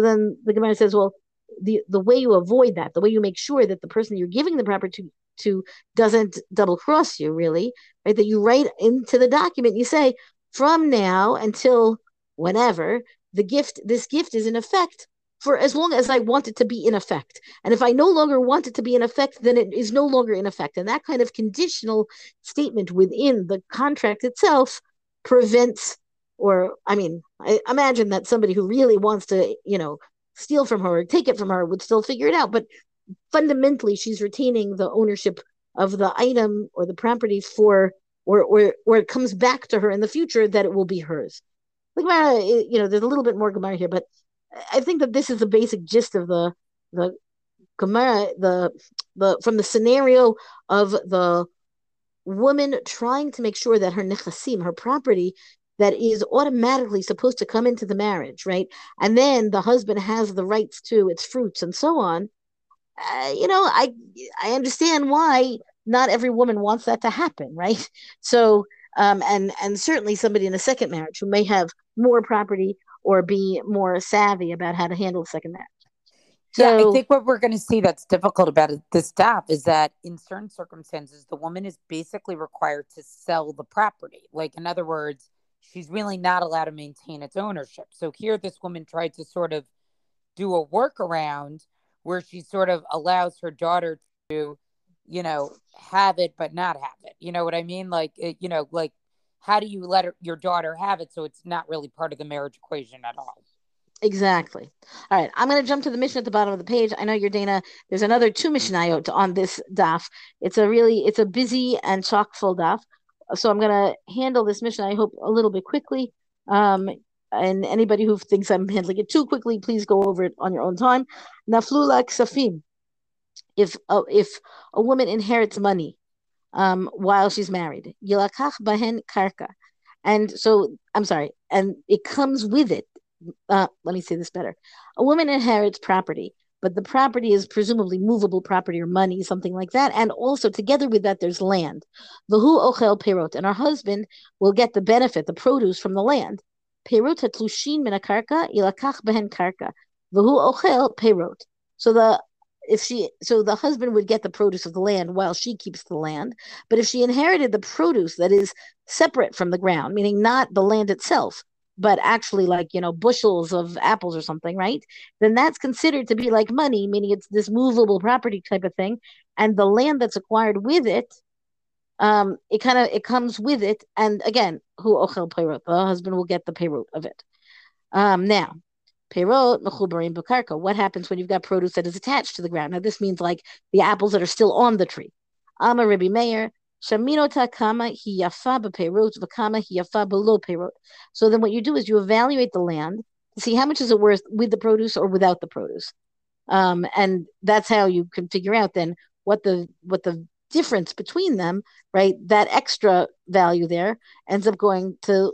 then 0.00 0.38
the 0.44 0.52
Gemara 0.52 0.74
says, 0.74 0.94
well, 0.94 1.14
the 1.62 1.82
the 1.88 2.00
way 2.00 2.16
you 2.16 2.34
avoid 2.34 2.76
that, 2.76 2.94
the 2.94 3.00
way 3.00 3.10
you 3.10 3.20
make 3.20 3.38
sure 3.38 3.66
that 3.66 3.80
the 3.80 3.88
person 3.88 4.16
you're 4.16 4.28
giving 4.28 4.56
the 4.56 4.64
property 4.64 5.02
to, 5.02 5.10
to 5.36 5.64
doesn't 5.96 6.38
double 6.52 6.76
cross 6.76 7.18
you, 7.18 7.32
really, 7.32 7.72
right? 8.04 8.16
That 8.16 8.26
you 8.26 8.42
write 8.42 8.68
into 8.78 9.18
the 9.18 9.28
document, 9.28 9.76
you 9.76 9.84
say, 9.84 10.14
from 10.54 10.88
now 10.88 11.34
until 11.34 11.98
whenever 12.36 13.02
the 13.32 13.44
gift 13.44 13.80
this 13.84 14.06
gift 14.06 14.34
is 14.34 14.46
in 14.46 14.56
effect 14.56 15.08
for 15.40 15.58
as 15.58 15.74
long 15.74 15.92
as 15.92 16.08
I 16.08 16.20
want 16.20 16.48
it 16.48 16.56
to 16.56 16.64
be 16.64 16.86
in 16.86 16.94
effect. 16.94 17.40
And 17.64 17.74
if 17.74 17.82
I 17.82 17.90
no 17.90 18.08
longer 18.08 18.40
want 18.40 18.66
it 18.66 18.74
to 18.76 18.82
be 18.82 18.94
in 18.94 19.02
effect, 19.02 19.42
then 19.42 19.58
it 19.58 19.74
is 19.74 19.92
no 19.92 20.06
longer 20.06 20.32
in 20.32 20.46
effect. 20.46 20.78
And 20.78 20.88
that 20.88 21.04
kind 21.04 21.20
of 21.20 21.34
conditional 21.34 22.06
statement 22.40 22.90
within 22.90 23.46
the 23.46 23.62
contract 23.70 24.24
itself 24.24 24.80
prevents, 25.22 25.98
or 26.38 26.76
I 26.86 26.94
mean, 26.94 27.22
I 27.40 27.60
imagine 27.68 28.08
that 28.08 28.26
somebody 28.26 28.54
who 28.54 28.66
really 28.66 28.96
wants 28.96 29.26
to, 29.26 29.54
you 29.66 29.76
know, 29.76 29.98
steal 30.34 30.64
from 30.64 30.80
her 30.80 31.00
or 31.00 31.04
take 31.04 31.28
it 31.28 31.36
from 31.36 31.50
her 31.50 31.64
would 31.66 31.82
still 31.82 32.02
figure 32.02 32.28
it 32.28 32.34
out. 32.34 32.50
But 32.50 32.64
fundamentally, 33.32 33.96
she's 33.96 34.22
retaining 34.22 34.76
the 34.76 34.90
ownership 34.90 35.40
of 35.76 35.98
the 35.98 36.12
item 36.16 36.70
or 36.72 36.86
the 36.86 36.94
property 36.94 37.40
for, 37.40 37.92
or, 38.26 38.42
or, 38.42 38.74
or 38.86 38.96
it 38.96 39.08
comes 39.08 39.34
back 39.34 39.66
to 39.68 39.80
her 39.80 39.90
in 39.90 40.00
the 40.00 40.08
future 40.08 40.48
that 40.48 40.64
it 40.64 40.74
will 40.74 40.84
be 40.86 41.00
hers 41.00 41.42
the 41.96 42.02
Gemara, 42.02 42.40
you 42.42 42.78
know, 42.78 42.88
there's 42.88 43.02
a 43.02 43.06
little 43.06 43.24
bit 43.24 43.36
more 43.36 43.50
Gemara 43.50 43.76
here, 43.76 43.88
but 43.88 44.04
I 44.72 44.80
think 44.80 45.00
that 45.00 45.12
this 45.12 45.30
is 45.30 45.38
the 45.38 45.46
basic 45.46 45.84
gist 45.84 46.14
of 46.14 46.28
the 46.28 46.52
the 46.92 47.16
Gemara, 47.78 48.28
the 48.38 48.70
the 49.16 49.38
from 49.42 49.56
the 49.56 49.62
scenario 49.62 50.34
of 50.68 50.90
the 50.90 51.46
woman 52.24 52.76
trying 52.86 53.32
to 53.32 53.42
make 53.42 53.56
sure 53.56 53.78
that 53.78 53.92
her 53.92 54.02
nechasim, 54.02 54.62
her 54.62 54.72
property, 54.72 55.34
that 55.78 55.94
is 55.94 56.24
automatically 56.32 57.02
supposed 57.02 57.38
to 57.38 57.46
come 57.46 57.66
into 57.66 57.86
the 57.86 57.94
marriage, 57.94 58.46
right? 58.46 58.66
And 59.00 59.18
then 59.18 59.50
the 59.50 59.60
husband 59.60 59.98
has 60.00 60.34
the 60.34 60.46
rights 60.46 60.80
to 60.82 61.08
its 61.08 61.26
fruits 61.26 61.62
and 61.62 61.74
so 61.74 61.98
on. 61.98 62.28
Uh, 62.98 63.34
you 63.36 63.48
know, 63.48 63.62
I 63.64 63.92
I 64.42 64.52
understand 64.52 65.10
why 65.10 65.58
not 65.86 66.08
every 66.08 66.30
woman 66.30 66.60
wants 66.60 66.84
that 66.84 67.00
to 67.02 67.10
happen, 67.10 67.54
right? 67.54 67.88
So 68.20 68.66
um, 68.96 69.22
and 69.26 69.52
and 69.62 69.78
certainly 69.78 70.14
somebody 70.14 70.46
in 70.46 70.54
a 70.54 70.58
second 70.58 70.90
marriage 70.90 71.18
who 71.20 71.26
may 71.26 71.44
have 71.44 71.70
more 71.96 72.22
property 72.22 72.76
or 73.02 73.22
be 73.22 73.60
more 73.66 74.00
savvy 74.00 74.52
about 74.52 74.74
how 74.74 74.86
to 74.86 74.94
handle 74.94 75.22
a 75.22 75.26
second 75.26 75.52
marriage. 75.52 75.68
So, 76.52 76.78
yeah, 76.78 76.88
I 76.88 76.92
think 76.92 77.10
what 77.10 77.24
we're 77.24 77.38
going 77.38 77.52
to 77.52 77.58
see 77.58 77.80
that's 77.80 78.04
difficult 78.04 78.48
about 78.48 78.70
it, 78.70 78.80
this 78.92 79.12
daf 79.12 79.42
is 79.48 79.64
that 79.64 79.90
in 80.04 80.16
certain 80.16 80.48
circumstances, 80.48 81.26
the 81.28 81.34
woman 81.34 81.66
is 81.66 81.78
basically 81.88 82.36
required 82.36 82.86
to 82.94 83.02
sell 83.02 83.52
the 83.52 83.64
property. 83.64 84.22
Like, 84.32 84.54
in 84.56 84.64
other 84.64 84.84
words, 84.84 85.28
she's 85.58 85.90
really 85.90 86.16
not 86.16 86.44
allowed 86.44 86.66
to 86.66 86.72
maintain 86.72 87.22
its 87.22 87.36
ownership. 87.36 87.86
So 87.90 88.12
here, 88.16 88.38
this 88.38 88.58
woman 88.62 88.84
tried 88.84 89.14
to 89.14 89.24
sort 89.24 89.52
of 89.52 89.64
do 90.36 90.54
a 90.54 90.64
workaround 90.64 91.66
where 92.04 92.20
she 92.20 92.40
sort 92.40 92.68
of 92.68 92.84
allows 92.92 93.38
her 93.42 93.50
daughter 93.50 93.98
to 94.28 94.56
you 95.06 95.22
know, 95.22 95.50
have 95.90 96.18
it 96.18 96.34
but 96.38 96.54
not 96.54 96.76
have 96.76 96.98
it. 97.04 97.14
You 97.18 97.32
know 97.32 97.44
what 97.44 97.54
I 97.54 97.62
mean? 97.62 97.90
Like, 97.90 98.12
it, 98.16 98.36
you 98.40 98.48
know, 98.48 98.68
like 98.70 98.92
how 99.40 99.60
do 99.60 99.66
you 99.66 99.86
let 99.86 100.04
her, 100.06 100.14
your 100.20 100.36
daughter 100.36 100.74
have 100.74 101.00
it 101.00 101.12
so 101.12 101.24
it's 101.24 101.40
not 101.44 101.68
really 101.68 101.88
part 101.88 102.12
of 102.12 102.18
the 102.18 102.24
marriage 102.24 102.56
equation 102.56 103.00
at 103.04 103.16
all? 103.18 103.34
Exactly. 104.02 104.70
All 105.10 105.20
right, 105.20 105.30
I'm 105.34 105.48
going 105.48 105.62
to 105.62 105.68
jump 105.68 105.82
to 105.84 105.90
the 105.90 105.98
Mishnah 105.98 106.20
at 106.20 106.24
the 106.24 106.30
bottom 106.30 106.52
of 106.52 106.58
the 106.58 106.64
page. 106.64 106.92
I 106.96 107.04
know 107.04 107.18
Yardena. 107.18 107.62
There's 107.88 108.02
another 108.02 108.30
two 108.30 108.50
mishnayot 108.50 109.08
on 109.12 109.34
this 109.34 109.60
daf. 109.72 110.04
It's 110.40 110.58
a 110.58 110.68
really, 110.68 111.00
it's 111.06 111.18
a 111.18 111.26
busy 111.26 111.78
and 111.82 112.04
chock 112.04 112.34
full 112.34 112.56
daf. 112.56 112.80
So 113.34 113.50
I'm 113.50 113.58
going 113.58 113.70
to 113.70 114.14
handle 114.14 114.44
this 114.44 114.62
Mishnah. 114.62 114.88
I 114.88 114.94
hope 114.94 115.12
a 115.22 115.30
little 115.30 115.50
bit 115.50 115.64
quickly. 115.64 116.12
Um, 116.48 116.90
and 117.32 117.64
anybody 117.64 118.04
who 118.04 118.18
thinks 118.18 118.50
I'm 118.50 118.68
handling 118.68 118.98
it 118.98 119.08
too 119.08 119.26
quickly, 119.26 119.58
please 119.58 119.86
go 119.86 120.02
over 120.04 120.24
it 120.24 120.34
on 120.38 120.52
your 120.52 120.62
own 120.62 120.76
time. 120.76 121.06
Naflula 121.50 122.04
ksafim 122.04 122.62
if 123.56 123.76
uh, 123.88 124.02
if 124.10 124.28
a 124.72 124.82
woman 124.82 125.08
inherits 125.08 125.58
money 125.58 125.96
um, 126.52 126.90
while 126.94 127.30
she's 127.30 127.50
married, 127.50 127.94
yilakach 128.06 128.54
bahen 128.62 129.00
karka, 129.12 129.48
and 130.04 130.30
so 130.30 130.76
I'm 130.94 131.04
sorry, 131.04 131.30
and 131.50 131.76
it 131.88 132.04
comes 132.04 132.44
with 132.44 132.72
it. 132.72 132.86
Uh, 133.48 133.68
let 133.84 133.94
me 133.94 134.00
say 134.00 134.16
this 134.16 134.30
better: 134.30 134.54
a 134.96 135.04
woman 135.04 135.28
inherits 135.28 135.78
property, 135.78 136.34
but 136.64 136.74
the 136.74 136.82
property 136.82 137.32
is 137.32 137.46
presumably 137.46 137.98
movable 137.98 138.40
property 138.40 138.80
or 138.80 138.86
money, 138.86 139.22
something 139.22 139.52
like 139.52 139.72
that, 139.72 139.92
and 139.94 140.10
also 140.10 140.48
together 140.48 140.88
with 140.88 141.02
that 141.02 141.20
there's 141.20 141.42
land. 141.42 141.84
Vahu 142.30 142.72
ochel 142.72 142.98
perot, 142.98 143.34
and 143.34 143.44
her 143.44 143.52
husband 143.52 144.06
will 144.40 144.52
get 144.52 144.72
the 144.72 144.80
benefit, 144.80 145.26
the 145.26 145.34
produce 145.34 145.78
from 145.78 145.92
the 145.92 146.02
land. 146.02 146.40
Perot 146.88 147.20
hatlushin 147.20 147.82
min 147.82 147.92
karka 148.00 148.48
yilakach 148.54 149.02
bahen 149.02 149.28
karka. 149.28 149.72
Vahu 150.14 150.54
ochel 150.54 150.96
perot. 150.96 151.40
So 151.76 151.92
the 151.92 152.22
if 152.68 152.82
she 152.82 153.10
so 153.22 153.42
the 153.42 153.54
husband 153.56 153.94
would 153.94 154.06
get 154.06 154.22
the 154.22 154.30
produce 154.30 154.66
of 154.66 154.72
the 154.72 154.80
land 154.80 155.14
while 155.14 155.34
she 155.34 155.56
keeps 155.56 155.84
the 155.84 155.96
land. 155.96 156.34
But 156.68 156.78
if 156.78 156.86
she 156.86 157.02
inherited 157.02 157.52
the 157.52 157.58
produce 157.58 158.16
that 158.16 158.32
is 158.32 158.52
separate 158.86 159.34
from 159.34 159.50
the 159.50 159.58
ground 159.58 159.94
meaning 159.94 160.20
not 160.22 160.52
the 160.52 160.62
land 160.62 160.90
itself 160.90 161.42
but 161.78 161.98
actually 162.02 162.46
like 162.46 162.68
you 162.72 162.80
know 162.80 162.92
bushels 162.92 163.52
of 163.52 163.76
apples 163.78 164.16
or 164.16 164.22
something 164.22 164.56
right? 164.56 164.84
Then 165.20 165.34
that's 165.34 165.58
considered 165.58 166.08
to 166.08 166.14
be 166.14 166.30
like 166.30 166.50
money 166.50 166.86
meaning 166.86 167.10
it's 167.10 167.26
this 167.28 167.50
movable 167.50 168.00
property 168.00 168.42
type 168.48 168.64
of 168.64 168.74
thing. 168.74 168.98
And 169.36 169.56
the 169.56 169.66
land 169.66 170.00
that's 170.00 170.16
acquired 170.16 170.64
with 170.64 170.86
it 170.86 171.12
um 171.98 172.36
it 172.50 172.58
kind 172.60 172.78
of 172.78 172.88
it 172.92 173.04
comes 173.04 173.38
with 173.40 173.62
it. 173.62 173.84
And 173.96 174.22
again 174.26 174.60
who 174.78 174.96
ochel 174.96 175.28
peirot 175.30 175.64
the 175.64 175.72
husband 175.72 176.16
will 176.16 176.24
get 176.24 176.44
the 176.46 176.52
peirot 176.52 176.86
of 176.94 177.04
it. 177.06 177.22
Um 177.92 178.26
now 178.26 178.56
peirot 179.10 179.62
mechubarim 179.62 180.12
bakarka 180.12 180.58
what 180.58 180.76
happens 180.76 181.08
when 181.10 181.18
you've 181.18 181.28
got 181.28 181.42
produce 181.42 181.72
that 181.72 181.86
is 181.86 181.96
attached 181.96 182.36
to 182.36 182.42
the 182.42 182.48
ground 182.48 182.72
now 182.72 182.80
this 182.80 183.00
means 183.00 183.20
like 183.20 183.42
the 183.72 183.80
apples 183.80 184.12
that 184.12 184.22
are 184.22 184.26
still 184.26 184.52
on 184.52 184.76
the 184.76 184.86
tree 184.86 185.12
ama 185.60 185.86
Rabbi 185.86 186.08
Meir 186.08 186.50
Shaminota 186.84 187.50
kama 187.50 187.84
hiyafa 187.84 188.60
beperot 188.60 189.18
v'kama 189.18 189.62
hiyafa 189.64 190.06
below 190.06 190.38
perot. 190.38 190.72
So 191.14 191.30
then 191.30 191.40
what 191.40 191.50
you 191.50 191.62
do 191.62 191.76
is 191.76 191.88
you 191.88 191.98
evaluate 191.98 192.52
the 192.52 192.60
land 192.60 193.02
to 193.36 193.40
see 193.40 193.54
how 193.54 193.64
much 193.64 193.80
is 193.80 193.90
it 193.90 193.98
worth 193.98 194.20
with 194.28 194.50
the 194.50 194.58
produce 194.58 194.96
or 194.96 195.06
without 195.06 195.40
the 195.40 195.46
produce. 195.46 195.92
Um, 196.48 196.86
and 196.94 197.26
that's 197.42 197.70
how 197.70 197.86
you 197.86 198.04
can 198.12 198.28
figure 198.28 198.54
out 198.54 198.74
then 198.74 198.96
what 199.24 199.42
the 199.44 199.66
what 199.82 200.02
the 200.02 200.26
difference 200.54 200.92
between 200.94 201.36
them, 201.36 201.62
right? 201.92 202.14
That 202.26 202.48
extra 202.50 203.08
value 203.28 203.66
there 203.66 203.98
ends 204.28 204.46
up 204.46 204.56
going 204.56 204.96
to 205.02 205.32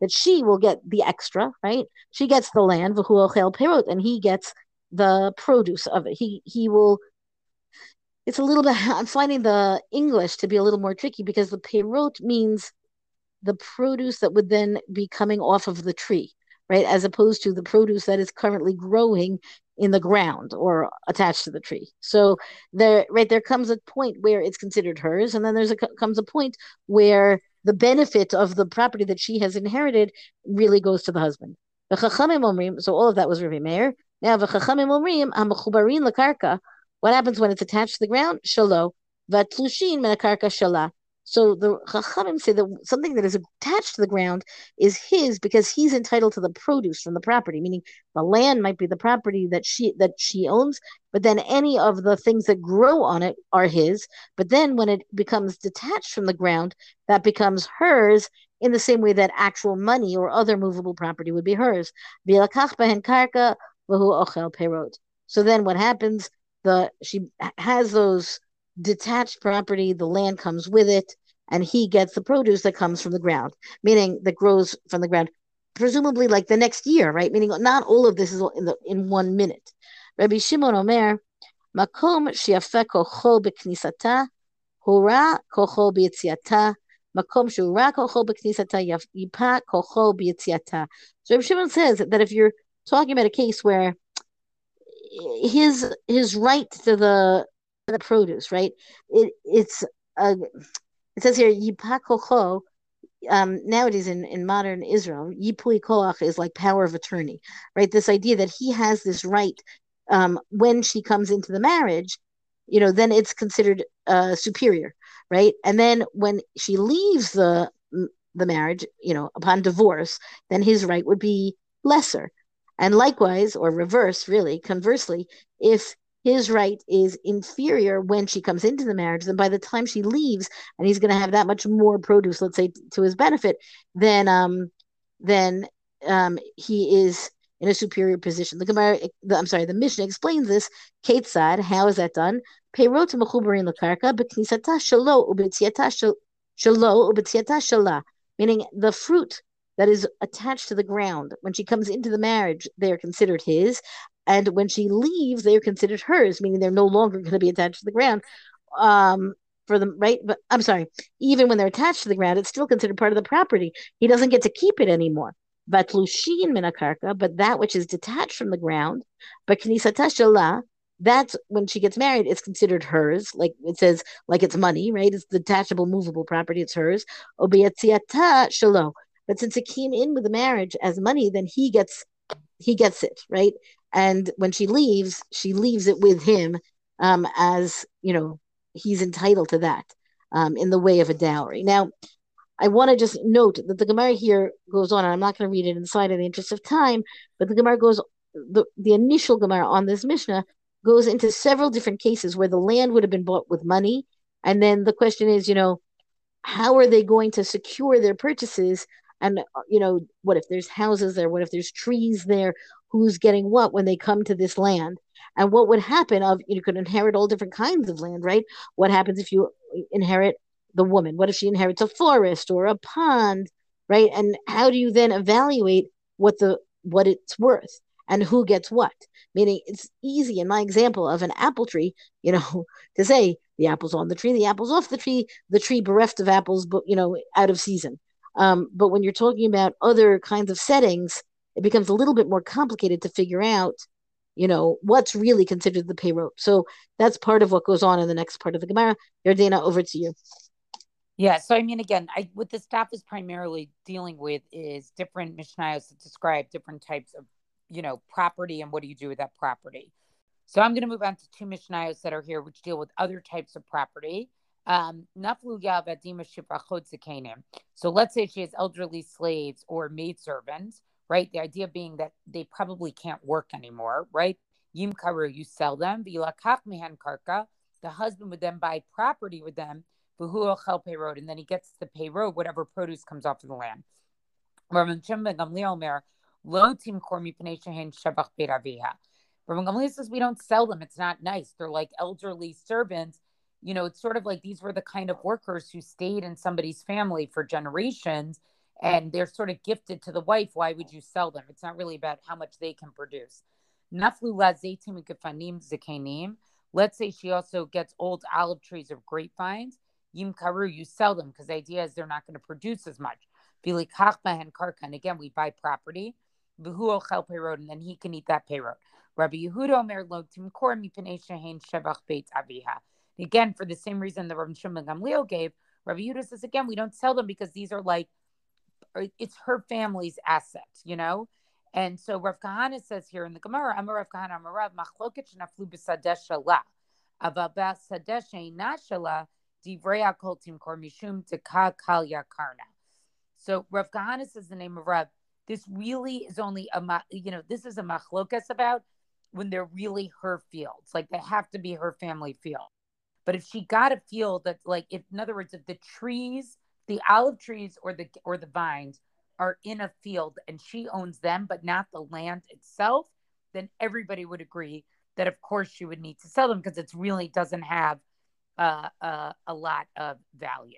that 0.00 0.10
she 0.10 0.42
will 0.42 0.58
get 0.58 0.78
the 0.88 1.02
extra, 1.02 1.52
right? 1.62 1.84
She 2.10 2.26
gets 2.26 2.50
the 2.50 2.62
land, 2.62 2.96
and 2.96 4.02
he 4.02 4.20
gets 4.20 4.54
the 4.90 5.32
produce 5.36 5.86
of 5.86 6.06
it. 6.06 6.16
He 6.18 6.42
he 6.44 6.68
will 6.68 6.98
it's 8.26 8.40
a 8.40 8.42
little 8.42 8.62
bit 8.62 8.76
i'm 8.98 9.06
finding 9.06 9.42
the 9.42 9.80
english 9.92 10.36
to 10.36 10.48
be 10.48 10.56
a 10.56 10.62
little 10.62 10.80
more 10.80 10.94
tricky 10.94 11.22
because 11.22 11.50
the 11.50 11.58
peirot 11.58 12.20
means 12.20 12.72
the 13.42 13.54
produce 13.54 14.18
that 14.18 14.32
would 14.34 14.48
then 14.48 14.78
be 14.92 15.08
coming 15.08 15.40
off 15.40 15.68
of 15.68 15.84
the 15.84 15.92
tree 15.92 16.32
right 16.68 16.86
as 16.86 17.04
opposed 17.04 17.42
to 17.42 17.52
the 17.52 17.62
produce 17.62 18.06
that 18.06 18.18
is 18.18 18.30
currently 18.30 18.74
growing 18.74 19.38
in 19.78 19.90
the 19.90 20.00
ground 20.00 20.52
or 20.54 20.90
attached 21.06 21.44
to 21.44 21.50
the 21.50 21.60
tree 21.60 21.88
so 22.00 22.36
there 22.72 23.06
right 23.10 23.28
there 23.28 23.40
comes 23.40 23.70
a 23.70 23.76
point 23.78 24.16
where 24.20 24.40
it's 24.40 24.56
considered 24.56 24.98
hers 24.98 25.34
and 25.34 25.44
then 25.44 25.54
there's 25.54 25.70
a 25.70 25.76
comes 25.98 26.18
a 26.18 26.22
point 26.22 26.56
where 26.86 27.40
the 27.64 27.74
benefit 27.74 28.32
of 28.32 28.54
the 28.54 28.66
property 28.66 29.04
that 29.04 29.20
she 29.20 29.38
has 29.38 29.56
inherited 29.56 30.10
really 30.46 30.80
goes 30.80 31.02
to 31.02 31.12
the 31.12 31.20
husband 31.20 31.56
so 31.88 32.94
all 32.94 33.08
of 33.08 33.14
that 33.14 33.28
was 33.28 33.40
Rabbi 33.42 33.60
Meir. 33.60 33.94
Now, 34.20 34.36
what 34.36 34.50
happens 37.14 37.38
when 37.38 37.50
it's 37.52 37.62
attached 37.62 37.94
to 37.94 38.00
the 38.00 38.08
ground? 38.08 38.40
Shalo. 38.44 38.90
Vatlushin 39.30 39.98
menakarka 39.98 40.50
shala. 40.50 40.90
So 41.28 41.56
the 41.56 41.78
Chachamim 41.88 42.40
say 42.40 42.52
that 42.52 42.78
something 42.84 43.14
that 43.14 43.24
is 43.24 43.34
attached 43.34 43.96
to 43.96 44.00
the 44.00 44.06
ground 44.06 44.44
is 44.78 44.96
his 44.96 45.40
because 45.40 45.68
he's 45.68 45.92
entitled 45.92 46.34
to 46.34 46.40
the 46.40 46.50
produce 46.50 47.02
from 47.02 47.14
the 47.14 47.20
property. 47.20 47.60
Meaning 47.60 47.82
the 48.14 48.22
land 48.22 48.62
might 48.62 48.78
be 48.78 48.86
the 48.86 48.96
property 48.96 49.48
that 49.50 49.66
she 49.66 49.92
that 49.98 50.12
she 50.18 50.46
owns, 50.46 50.78
but 51.12 51.24
then 51.24 51.40
any 51.40 51.78
of 51.80 52.04
the 52.04 52.16
things 52.16 52.44
that 52.46 52.62
grow 52.62 53.02
on 53.02 53.22
it 53.22 53.34
are 53.52 53.66
his. 53.66 54.06
But 54.36 54.50
then 54.50 54.76
when 54.76 54.88
it 54.88 55.02
becomes 55.14 55.58
detached 55.58 56.12
from 56.12 56.26
the 56.26 56.32
ground, 56.32 56.76
that 57.08 57.24
becomes 57.24 57.68
hers 57.78 58.30
in 58.60 58.70
the 58.70 58.78
same 58.78 59.00
way 59.00 59.12
that 59.12 59.32
actual 59.36 59.74
money 59.74 60.16
or 60.16 60.30
other 60.30 60.56
movable 60.56 60.94
property 60.94 61.32
would 61.32 61.44
be 61.44 61.54
hers. 61.54 61.92
So 65.28 65.42
then 65.42 65.64
what 65.64 65.76
happens? 65.76 66.30
the 66.66 66.90
she 67.02 67.20
has 67.58 67.92
those 67.92 68.40
detached 68.80 69.40
property, 69.40 69.92
the 69.92 70.06
land 70.06 70.38
comes 70.38 70.68
with 70.68 70.88
it, 70.88 71.14
and 71.50 71.64
he 71.64 71.88
gets 71.88 72.14
the 72.14 72.22
produce 72.22 72.62
that 72.62 72.74
comes 72.74 73.00
from 73.00 73.12
the 73.12 73.18
ground, 73.18 73.52
meaning 73.82 74.20
that 74.22 74.34
grows 74.34 74.76
from 74.88 75.00
the 75.00 75.08
ground, 75.08 75.30
presumably 75.74 76.28
like 76.28 76.46
the 76.48 76.56
next 76.56 76.86
year, 76.86 77.10
right? 77.12 77.32
Meaning 77.32 77.50
not 77.60 77.84
all 77.84 78.06
of 78.06 78.16
this 78.16 78.32
is 78.32 78.42
in 78.56 78.64
the 78.64 78.76
in 78.84 79.08
one 79.08 79.36
minute. 79.36 79.72
Rabbi 80.18 80.38
Shimon 80.38 80.74
Omer, 80.74 81.20
makom 81.76 82.28
shiafe 82.30 82.84
kocho 82.84 83.40
beknisata, 83.40 84.26
hura 84.86 85.38
kocho 85.54 85.92
b'yitziata, 85.92 86.74
makom 87.16 87.48
shura 87.48 87.92
kocho 87.92 88.24
beknisata, 88.24 88.98
yipa 89.14 89.60
kocho 89.70 90.14
b'yitziata. 90.18 90.86
So 91.22 91.34
Rabbi 91.34 91.42
Shimon 91.42 91.70
says 91.70 91.98
that 91.98 92.20
if 92.20 92.32
you're 92.32 92.52
talking 92.86 93.12
about 93.12 93.26
a 93.26 93.30
case 93.30 93.62
where 93.62 93.94
his 95.42 95.94
his 96.08 96.34
right 96.34 96.70
to 96.84 96.96
the 96.96 97.46
the 97.92 97.98
produce, 97.98 98.50
right? 98.50 98.72
It 99.10 99.32
it's 99.44 99.84
a 100.16 100.36
it 101.16 101.22
says 101.22 101.36
here 101.36 101.52
yipakocho. 101.52 102.62
Um, 103.30 103.60
nowadays 103.64 104.06
in, 104.06 104.24
in 104.24 104.46
modern 104.46 104.82
Israel, 104.82 105.32
yipui 105.32 105.80
koach 105.80 106.22
is 106.22 106.38
like 106.38 106.54
power 106.54 106.84
of 106.84 106.94
attorney, 106.94 107.40
right? 107.74 107.90
This 107.90 108.08
idea 108.08 108.36
that 108.36 108.52
he 108.56 108.72
has 108.72 109.02
this 109.02 109.24
right 109.24 109.58
um, 110.10 110.38
when 110.50 110.82
she 110.82 111.02
comes 111.02 111.30
into 111.30 111.50
the 111.50 111.60
marriage, 111.60 112.18
you 112.66 112.78
know, 112.78 112.92
then 112.92 113.10
it's 113.10 113.32
considered 113.34 113.84
uh, 114.06 114.34
superior, 114.36 114.94
right? 115.30 115.54
And 115.64 115.78
then 115.78 116.04
when 116.12 116.40
she 116.56 116.76
leaves 116.76 117.32
the 117.32 117.70
the 118.34 118.46
marriage, 118.46 118.84
you 119.02 119.14
know, 119.14 119.30
upon 119.34 119.62
divorce, 119.62 120.18
then 120.50 120.62
his 120.62 120.84
right 120.84 121.06
would 121.06 121.18
be 121.18 121.56
lesser. 121.84 122.30
And 122.78 122.94
likewise, 122.94 123.56
or 123.56 123.70
reverse, 123.70 124.28
really, 124.28 124.60
conversely, 124.60 125.26
if 125.58 125.96
his 126.26 126.50
right 126.50 126.82
is 126.88 127.16
inferior 127.22 128.00
when 128.00 128.26
she 128.26 128.40
comes 128.40 128.64
into 128.64 128.84
the 128.84 128.96
marriage, 128.96 129.26
then 129.26 129.36
by 129.36 129.48
the 129.48 129.60
time 129.60 129.86
she 129.86 130.02
leaves, 130.02 130.50
and 130.76 130.88
he's 130.88 130.98
going 130.98 131.12
to 131.12 131.16
have 131.16 131.30
that 131.30 131.46
much 131.46 131.64
more 131.68 132.00
produce, 132.00 132.42
let's 132.42 132.56
say, 132.56 132.72
to 132.90 133.02
his 133.02 133.14
benefit, 133.14 133.58
then 133.94 134.26
um, 134.26 134.72
then 135.20 135.68
um, 136.04 136.36
he 136.56 136.96
is 137.04 137.30
in 137.60 137.68
a 137.68 137.74
superior 137.74 138.18
position. 138.18 138.58
The 138.58 138.66
Gemara, 138.66 138.98
the, 139.22 139.36
I'm 139.36 139.46
sorry, 139.46 139.66
the 139.66 139.74
Mishnah 139.74 140.04
explains 140.04 140.48
this. 140.48 140.68
Keitzad, 141.06 141.60
how 141.60 141.86
is 141.86 141.94
that 141.94 142.14
done? 142.14 142.40
Peirot 142.76 143.14
mechubarin 143.14 143.70
lakarka 143.70 144.12
ubetziata 144.12 144.80
shalo 144.80 145.30
ubetziata 147.14 147.60
shala, 147.60 148.02
meaning 148.36 148.64
the 148.76 148.90
fruit 148.90 149.42
that 149.78 149.88
is 149.88 150.06
attached 150.20 150.68
to 150.68 150.74
the 150.74 150.82
ground. 150.82 151.34
When 151.40 151.52
she 151.52 151.64
comes 151.64 151.88
into 151.88 152.10
the 152.10 152.18
marriage, 152.18 152.68
they 152.78 152.92
are 152.92 152.98
considered 152.98 153.42
his. 153.42 153.80
And 154.26 154.48
when 154.48 154.68
she 154.68 154.88
leaves, 154.88 155.42
they 155.42 155.56
are 155.56 155.60
considered 155.60 156.00
hers, 156.00 156.40
meaning 156.40 156.58
they're 156.58 156.70
no 156.70 156.86
longer 156.86 157.18
going 157.20 157.32
to 157.32 157.38
be 157.38 157.48
attached 157.48 157.80
to 157.80 157.84
the 157.84 157.92
ground. 157.92 158.22
Um, 158.78 159.34
for 159.66 159.78
them, 159.78 159.96
right? 159.98 160.18
But 160.24 160.38
I'm 160.50 160.62
sorry, 160.62 160.86
even 161.20 161.48
when 161.48 161.58
they're 161.58 161.66
attached 161.66 162.04
to 162.04 162.08
the 162.08 162.16
ground, 162.16 162.38
it's 162.38 162.48
still 162.48 162.66
considered 162.66 162.96
part 162.96 163.12
of 163.12 163.16
the 163.16 163.28
property. 163.28 163.72
He 163.98 164.06
doesn't 164.06 164.30
get 164.30 164.42
to 164.42 164.50
keep 164.50 164.80
it 164.80 164.88
anymore. 164.88 165.34
But 165.68 165.88
lushin 165.88 166.52
minakarka, 166.52 167.18
but 167.18 167.38
that 167.38 167.58
which 167.58 167.74
is 167.74 167.86
detached 167.86 168.36
from 168.36 168.50
the 168.50 168.56
ground, 168.56 169.02
but 169.46 169.60
knisata 169.60 170.62
that's 171.00 171.36
when 171.48 171.66
she 171.66 171.80
gets 171.80 171.98
married, 171.98 172.26
it's 172.26 172.40
considered 172.40 172.84
hers. 172.84 173.30
Like 173.34 173.52
it 173.64 173.78
says, 173.78 174.02
like 174.28 174.42
it's 174.42 174.56
money, 174.56 174.92
right? 174.92 175.12
It's 175.12 175.26
detachable, 175.26 175.86
movable 175.86 176.24
property, 176.24 176.62
it's 176.62 176.74
hers. 176.74 177.04
Obiatziata 177.38 178.48
shalo. 178.48 178.92
But 179.26 179.38
since 179.38 179.56
it 179.56 179.66
came 179.66 179.92
in 179.92 180.14
with 180.14 180.24
the 180.24 180.30
marriage 180.30 180.76
as 180.82 180.98
money, 181.00 181.30
then 181.30 181.46
he 181.46 181.70
gets 181.70 182.04
he 182.58 182.74
gets 182.74 183.02
it, 183.02 183.20
right? 183.28 183.52
And 183.92 184.30
when 184.36 184.52
she 184.52 184.66
leaves, 184.66 185.22
she 185.32 185.52
leaves 185.52 185.86
it 185.86 186.00
with 186.00 186.22
him 186.22 186.56
um, 186.98 187.26
as 187.36 187.84
you 188.02 188.12
know 188.12 188.40
he's 188.72 189.02
entitled 189.02 189.48
to 189.50 189.58
that 189.58 189.84
um, 190.32 190.56
in 190.56 190.70
the 190.70 190.78
way 190.78 191.00
of 191.00 191.10
a 191.10 191.14
dowry. 191.14 191.62
Now, 191.62 191.90
I 192.58 192.68
want 192.68 192.90
to 192.90 192.96
just 192.96 193.18
note 193.22 193.58
that 193.66 193.78
the 193.78 193.86
Gemara 193.86 194.12
here 194.12 194.52
goes 194.70 194.92
on, 194.92 195.04
and 195.04 195.12
I'm 195.12 195.20
not 195.20 195.36
going 195.36 195.48
to 195.48 195.52
read 195.52 195.66
it 195.66 195.76
inside 195.76 196.10
in 196.10 196.18
the 196.18 196.26
interest 196.26 196.52
of 196.52 196.62
time, 196.62 197.02
but 197.38 197.48
the 197.48 197.54
Gemara 197.54 197.78
goes 197.78 198.00
the 198.34 198.64
the 198.76 198.92
initial 198.92 199.38
Gemara 199.38 199.66
on 199.66 199.86
this 199.86 200.04
Mishnah 200.04 200.44
goes 200.84 201.06
into 201.06 201.32
several 201.32 201.70
different 201.70 202.00
cases 202.00 202.36
where 202.36 202.48
the 202.48 202.58
land 202.58 202.92
would 202.92 203.02
have 203.02 203.10
been 203.10 203.24
bought 203.24 203.50
with 203.50 203.64
money, 203.64 204.06
and 204.44 204.62
then 204.62 204.84
the 204.84 204.92
question 204.92 205.28
is, 205.28 205.48
you 205.48 205.54
know, 205.54 205.80
how 206.42 206.76
are 206.76 206.86
they 206.86 207.02
going 207.02 207.30
to 207.32 207.44
secure 207.44 208.00
their 208.00 208.14
purchases 208.14 208.86
and 209.20 209.38
uh, 209.38 209.60
you 209.68 209.80
know 209.80 210.00
what 210.22 210.36
if 210.36 210.44
there's 210.48 210.68
houses 210.68 211.14
there? 211.14 211.28
What 211.28 211.42
if 211.42 211.50
there's 211.50 211.72
trees 211.72 212.24
there? 212.24 212.54
Who's 212.90 213.18
getting 213.18 213.50
what 213.50 213.72
when 213.72 213.84
they 213.84 213.96
come 213.96 214.24
to 214.24 214.34
this 214.34 214.58
land? 214.58 214.98
And 215.36 215.52
what 215.52 215.68
would 215.68 215.80
happen 215.80 216.22
of 216.22 216.40
you 216.46 216.62
could 216.62 216.76
inherit 216.76 217.14
all 217.14 217.26
different 217.26 217.52
kinds 217.52 217.90
of 217.90 218.00
land 218.00 218.24
right? 218.24 218.44
What 218.74 218.90
happens 218.90 219.18
if 219.18 219.32
you 219.32 219.50
inherit 219.90 220.36
the 220.74 220.84
woman? 220.84 221.16
What 221.16 221.28
if 221.28 221.36
she 221.36 221.48
inherits 221.48 221.80
a 221.80 221.88
forest 221.88 222.50
or 222.50 222.66
a 222.66 222.76
pond 222.76 223.50
right? 223.88 224.10
And 224.14 224.36
how 224.48 224.70
do 224.70 224.78
you 224.78 224.90
then 224.90 225.12
evaluate 225.12 225.86
what 226.16 226.38
the 226.38 226.58
what 226.82 227.06
it's 227.06 227.38
worth 227.38 227.80
and 228.08 228.22
who 228.22 228.44
gets 228.44 228.70
what? 228.70 228.94
Meaning 229.34 229.60
it's 229.66 229.88
easy 230.02 230.40
in 230.40 230.48
my 230.48 230.60
example 230.60 231.08
of 231.08 231.22
an 231.22 231.32
apple 231.36 231.66
tree 231.66 231.94
you 232.22 232.32
know 232.32 232.64
to 232.96 233.04
say 233.04 233.36
the 233.58 233.68
apple's 233.68 233.94
on 233.94 234.08
the 234.08 234.14
tree 234.14 234.32
the 234.32 234.46
apple's 234.46 234.72
off 234.72 234.90
the 234.90 234.96
tree 234.98 235.26
the 235.48 235.60
tree 235.60 235.80
bereft 235.80 236.20
of 236.20 236.28
apples 236.28 236.66
but 236.66 236.82
you 236.86 236.96
know 236.96 237.16
out 237.36 237.50
of 237.50 237.60
season 237.60 237.98
um, 238.36 238.68
but 238.72 238.88
when 238.88 239.02
you're 239.02 239.12
talking 239.12 239.46
about 239.46 239.74
other 239.80 240.18
kinds 240.18 240.50
of 240.50 240.58
settings, 240.58 241.22
it 241.54 241.62
becomes 241.62 241.88
a 241.88 241.94
little 241.94 242.14
bit 242.14 242.28
more 242.28 242.42
complicated 242.42 243.02
to 243.02 243.08
figure 243.08 243.42
out, 243.42 243.74
you 244.34 244.46
know, 244.46 244.76
what's 244.82 245.14
really 245.14 245.44
considered 245.44 245.88
the 245.88 245.94
peirot. 245.94 246.30
So 246.36 246.64
that's 246.98 247.16
part 247.16 247.42
of 247.42 247.50
what 247.50 247.64
goes 247.64 247.82
on 247.82 247.98
in 247.98 248.08
the 248.08 248.14
next 248.14 248.40
part 248.40 248.54
of 248.54 248.60
the 248.60 248.66
Gemara. 248.66 248.94
Yardena, 249.26 249.62
over 249.62 249.82
to 249.82 249.98
you. 249.98 250.12
Yeah, 251.16 251.38
so 251.38 251.54
I 251.54 251.62
mean, 251.62 251.80
again, 251.80 252.08
I 252.14 252.28
what 252.34 252.50
the 252.50 252.58
daf 252.58 252.88
is 252.92 253.02
primarily 253.02 253.70
dealing 253.86 254.18
with 254.18 254.42
is 254.52 254.92
different 254.98 255.34
mishnayos 255.34 255.88
that 255.88 255.98
describe 255.98 256.50
different 256.50 256.84
types 256.86 257.14
of, 257.18 257.24
you 257.70 257.80
know, 257.80 258.02
property 258.12 258.60
and 258.60 258.70
what 258.70 258.82
do 258.82 258.88
you 258.88 258.94
do 258.94 259.08
with 259.08 259.18
that 259.18 259.34
property. 259.38 259.92
So 260.44 260.60
I'm 260.60 260.72
going 260.72 260.82
to 260.82 260.88
move 260.88 261.02
on 261.02 261.16
to 261.16 261.22
two 261.36 261.46
mishnayos 261.46 262.02
that 262.02 262.12
are 262.12 262.20
here, 262.20 262.42
which 262.42 262.60
deal 262.60 262.78
with 262.78 262.90
other 262.98 263.20
types 263.20 263.56
of 263.56 263.66
property. 263.66 264.28
Um, 264.66 265.06
so 267.74 267.90
let's 267.90 268.14
say 268.14 268.26
she 268.26 268.40
has 268.40 268.50
elderly 268.58 269.02
slaves 269.02 269.64
or 269.68 269.88
maidservants, 269.88 270.82
right? 271.08 271.30
The 271.32 271.40
idea 271.40 271.68
being 271.68 271.98
that 271.98 272.12
they 272.26 272.44
probably 272.44 272.90
can't 272.90 273.24
work 273.24 273.50
anymore, 273.54 274.08
right? 274.12 274.36
Yim 274.72 274.92
karu, 274.92 275.32
you 275.32 275.44
sell 275.44 275.76
them. 275.76 276.04
The 276.04 276.18
husband 277.84 278.30
would 278.30 278.40
then 278.40 278.58
buy 278.58 278.82
property 278.92 279.42
with 279.42 279.54
them 279.54 279.84
and 280.18 281.28
then 281.28 281.38
he 281.38 281.44
gets 281.44 281.72
the 281.78 281.86
peirot, 281.86 282.34
whatever 282.34 282.64
produce 282.64 283.04
comes 283.04 283.26
off 283.26 283.42
of 283.42 283.48
the 283.48 283.54
land. 283.54 283.84
Rabban 284.72 285.06
Gamliel 285.06 286.00
says 289.90 290.10
we 290.10 290.18
don't 290.18 290.42
sell 290.42 290.66
them. 290.66 290.82
It's 290.82 290.98
not 290.98 291.22
nice. 291.22 291.54
They're 291.56 291.68
like 291.68 291.90
elderly 291.98 292.56
servants. 292.64 293.20
You 293.66 293.74
know, 293.74 293.84
it's 293.86 294.00
sort 294.00 294.16
of 294.16 294.24
like 294.24 294.42
these 294.42 294.62
were 294.62 294.72
the 294.72 294.80
kind 294.80 295.10
of 295.10 295.16
workers 295.24 295.68
who 295.68 295.80
stayed 295.80 296.22
in 296.22 296.36
somebody's 296.36 296.84
family 296.84 297.26
for 297.26 297.42
generations 297.42 298.38
and 298.80 299.10
they're 299.10 299.26
sort 299.26 299.50
of 299.50 299.60
gifted 299.64 300.02
to 300.02 300.12
the 300.12 300.20
wife. 300.20 300.50
Why 300.54 300.72
would 300.72 300.92
you 300.92 301.00
sell 301.00 301.32
them? 301.32 301.42
It's 301.48 301.64
not 301.64 301.76
really 301.76 301.96
about 301.96 302.20
how 302.24 302.36
much 302.36 302.60
they 302.60 302.74
can 302.74 302.92
produce. 302.92 303.42
Let's 306.72 306.98
say 306.98 307.10
she 307.10 307.30
also 307.32 307.66
gets 307.66 307.94
old 307.98 308.24
olive 308.32 308.60
trees 308.62 308.90
or 308.92 309.00
grapevines 309.04 309.78
Yim 310.16 310.32
Karu, 310.32 310.72
you 310.72 310.84
sell 310.84 311.14
them 311.14 311.30
because 311.30 311.48
the 311.48 311.54
idea 311.54 311.82
is 311.84 311.94
they're 311.94 312.06
not 312.06 312.24
going 312.26 312.34
to 312.34 312.40
produce 312.40 312.86
as 312.86 312.98
much. 312.98 313.18
and 313.64 314.94
again, 314.94 315.18
we 315.18 315.28
buy 315.28 315.50
property. 315.50 316.14
And 316.58 317.68
then 317.68 317.80
he 317.80 317.96
can 317.96 318.14
eat 318.14 318.26
that 318.28 318.48
peirot. 318.48 318.76
Rabbi 319.16 319.36
Yehuda 319.36 319.78
Omer 319.78 320.04
lo 320.08 320.22
timkor 320.22 320.74
mipenei 320.80 321.20
shehein 321.22 321.60
shevach 321.60 321.98
beit 322.06 322.28
aviha. 322.34 322.78
Again, 323.18 323.54
for 323.54 323.64
the 323.64 323.74
same 323.74 324.00
reason 324.00 324.28
the 324.28 324.36
Rabbi 324.36 324.52
Shimon 324.54 324.84
Gamliel 324.84 325.28
gave, 325.28 325.52
Rabbi 325.84 326.00
Yehuda 326.00 326.26
says 326.26 326.44
again, 326.44 326.66
we 326.66 326.76
don't 326.76 326.94
sell 326.94 327.14
them 327.14 327.26
because 327.26 327.50
these 327.52 327.72
are 327.72 327.82
like, 327.82 328.08
it's 329.18 329.36
her 329.46 329.64
family's 329.68 330.18
asset, 330.26 330.68
you 330.84 330.96
know? 330.96 331.28
And 331.72 332.00
so 332.00 332.18
Rav 332.18 332.40
Kahana 332.40 332.82
says 332.82 333.08
here 333.08 333.24
in 333.24 333.34
the 333.34 333.40
Gemara, 333.40 333.74
Amar 333.78 333.96
Rav 333.96 334.06
Kahana 334.14 334.36
Amar 334.36 334.52
Rav, 334.52 334.72
machloket 334.72 335.26
shenaflu 335.34 335.68
b'sadeh 335.68 336.16
shalah. 336.28 336.60
Ava 337.22 337.52
b'sadeh 337.54 338.22
she'ina 338.30 338.76
shalah, 338.90 339.26
Divrei 339.64 340.02
Akoltim 340.02 340.58
Kor 340.58 340.76
Mishum 340.76 341.26
Deka 341.28 341.74
Kal 341.84 342.06
Yakarna. 342.06 342.68
So 343.36 343.66
Rav 343.70 343.90
Kahana 343.90 344.26
says 344.26 344.48
the 344.48 344.56
name 344.56 344.78
of 344.78 344.86
Rav. 344.86 345.08
This 345.46 345.64
really 345.68 346.18
is 346.18 346.38
only 346.38 346.68
a 346.72 347.02
you 347.10 347.30
know 347.30 347.42
this 347.48 347.64
is 347.64 347.78
a 347.78 347.82
machlokas 347.82 348.50
about 348.50 348.82
when 349.32 349.50
they're 349.50 349.66
really 349.66 350.10
her 350.22 350.42
fields, 350.50 350.92
like 350.94 351.08
they 351.08 351.18
have 351.18 351.48
to 351.50 351.58
be 351.58 351.74
her 351.74 351.96
family 352.00 352.32
field. 352.42 352.68
But 353.26 353.34
if 353.34 353.44
she 353.44 353.62
got 353.62 353.92
a 353.92 354.00
field 354.08 354.44
that 354.44 354.60
like 354.64 354.86
if 354.88 355.02
in 355.12 355.20
other 355.20 355.34
words 355.34 355.52
if 355.52 355.66
the 355.66 355.78
trees, 355.98 356.56
the 356.86 357.00
olive 357.08 357.38
trees 357.38 357.76
or 357.82 357.92
the 357.92 358.08
or 358.24 358.38
the 358.38 358.46
vines 358.46 359.00
are 359.38 359.58
in 359.64 359.80
a 359.82 359.90
field 360.02 360.38
and 360.48 360.60
she 360.60 360.88
owns 360.88 361.18
them 361.18 361.44
but 361.46 361.64
not 361.64 361.86
the 361.92 362.00
land 362.00 362.42
itself, 362.48 363.06
then 363.52 363.68
everybody 363.80 364.24
would 364.24 364.40
agree 364.40 364.84
that 365.16 365.26
of 365.26 365.40
course 365.40 365.68
she 365.68 365.84
would 365.84 366.00
need 366.00 366.18
to 366.20 366.28
sell 366.28 366.48
them 366.48 366.60
because 366.60 366.78
it 366.78 366.90
really 366.94 367.28
doesn't 367.28 367.62
have 367.62 367.98
uh, 368.58 368.88
uh, 369.02 369.32
a 369.46 369.54
lot 369.54 369.86
of 369.96 370.16
value. 370.38 370.76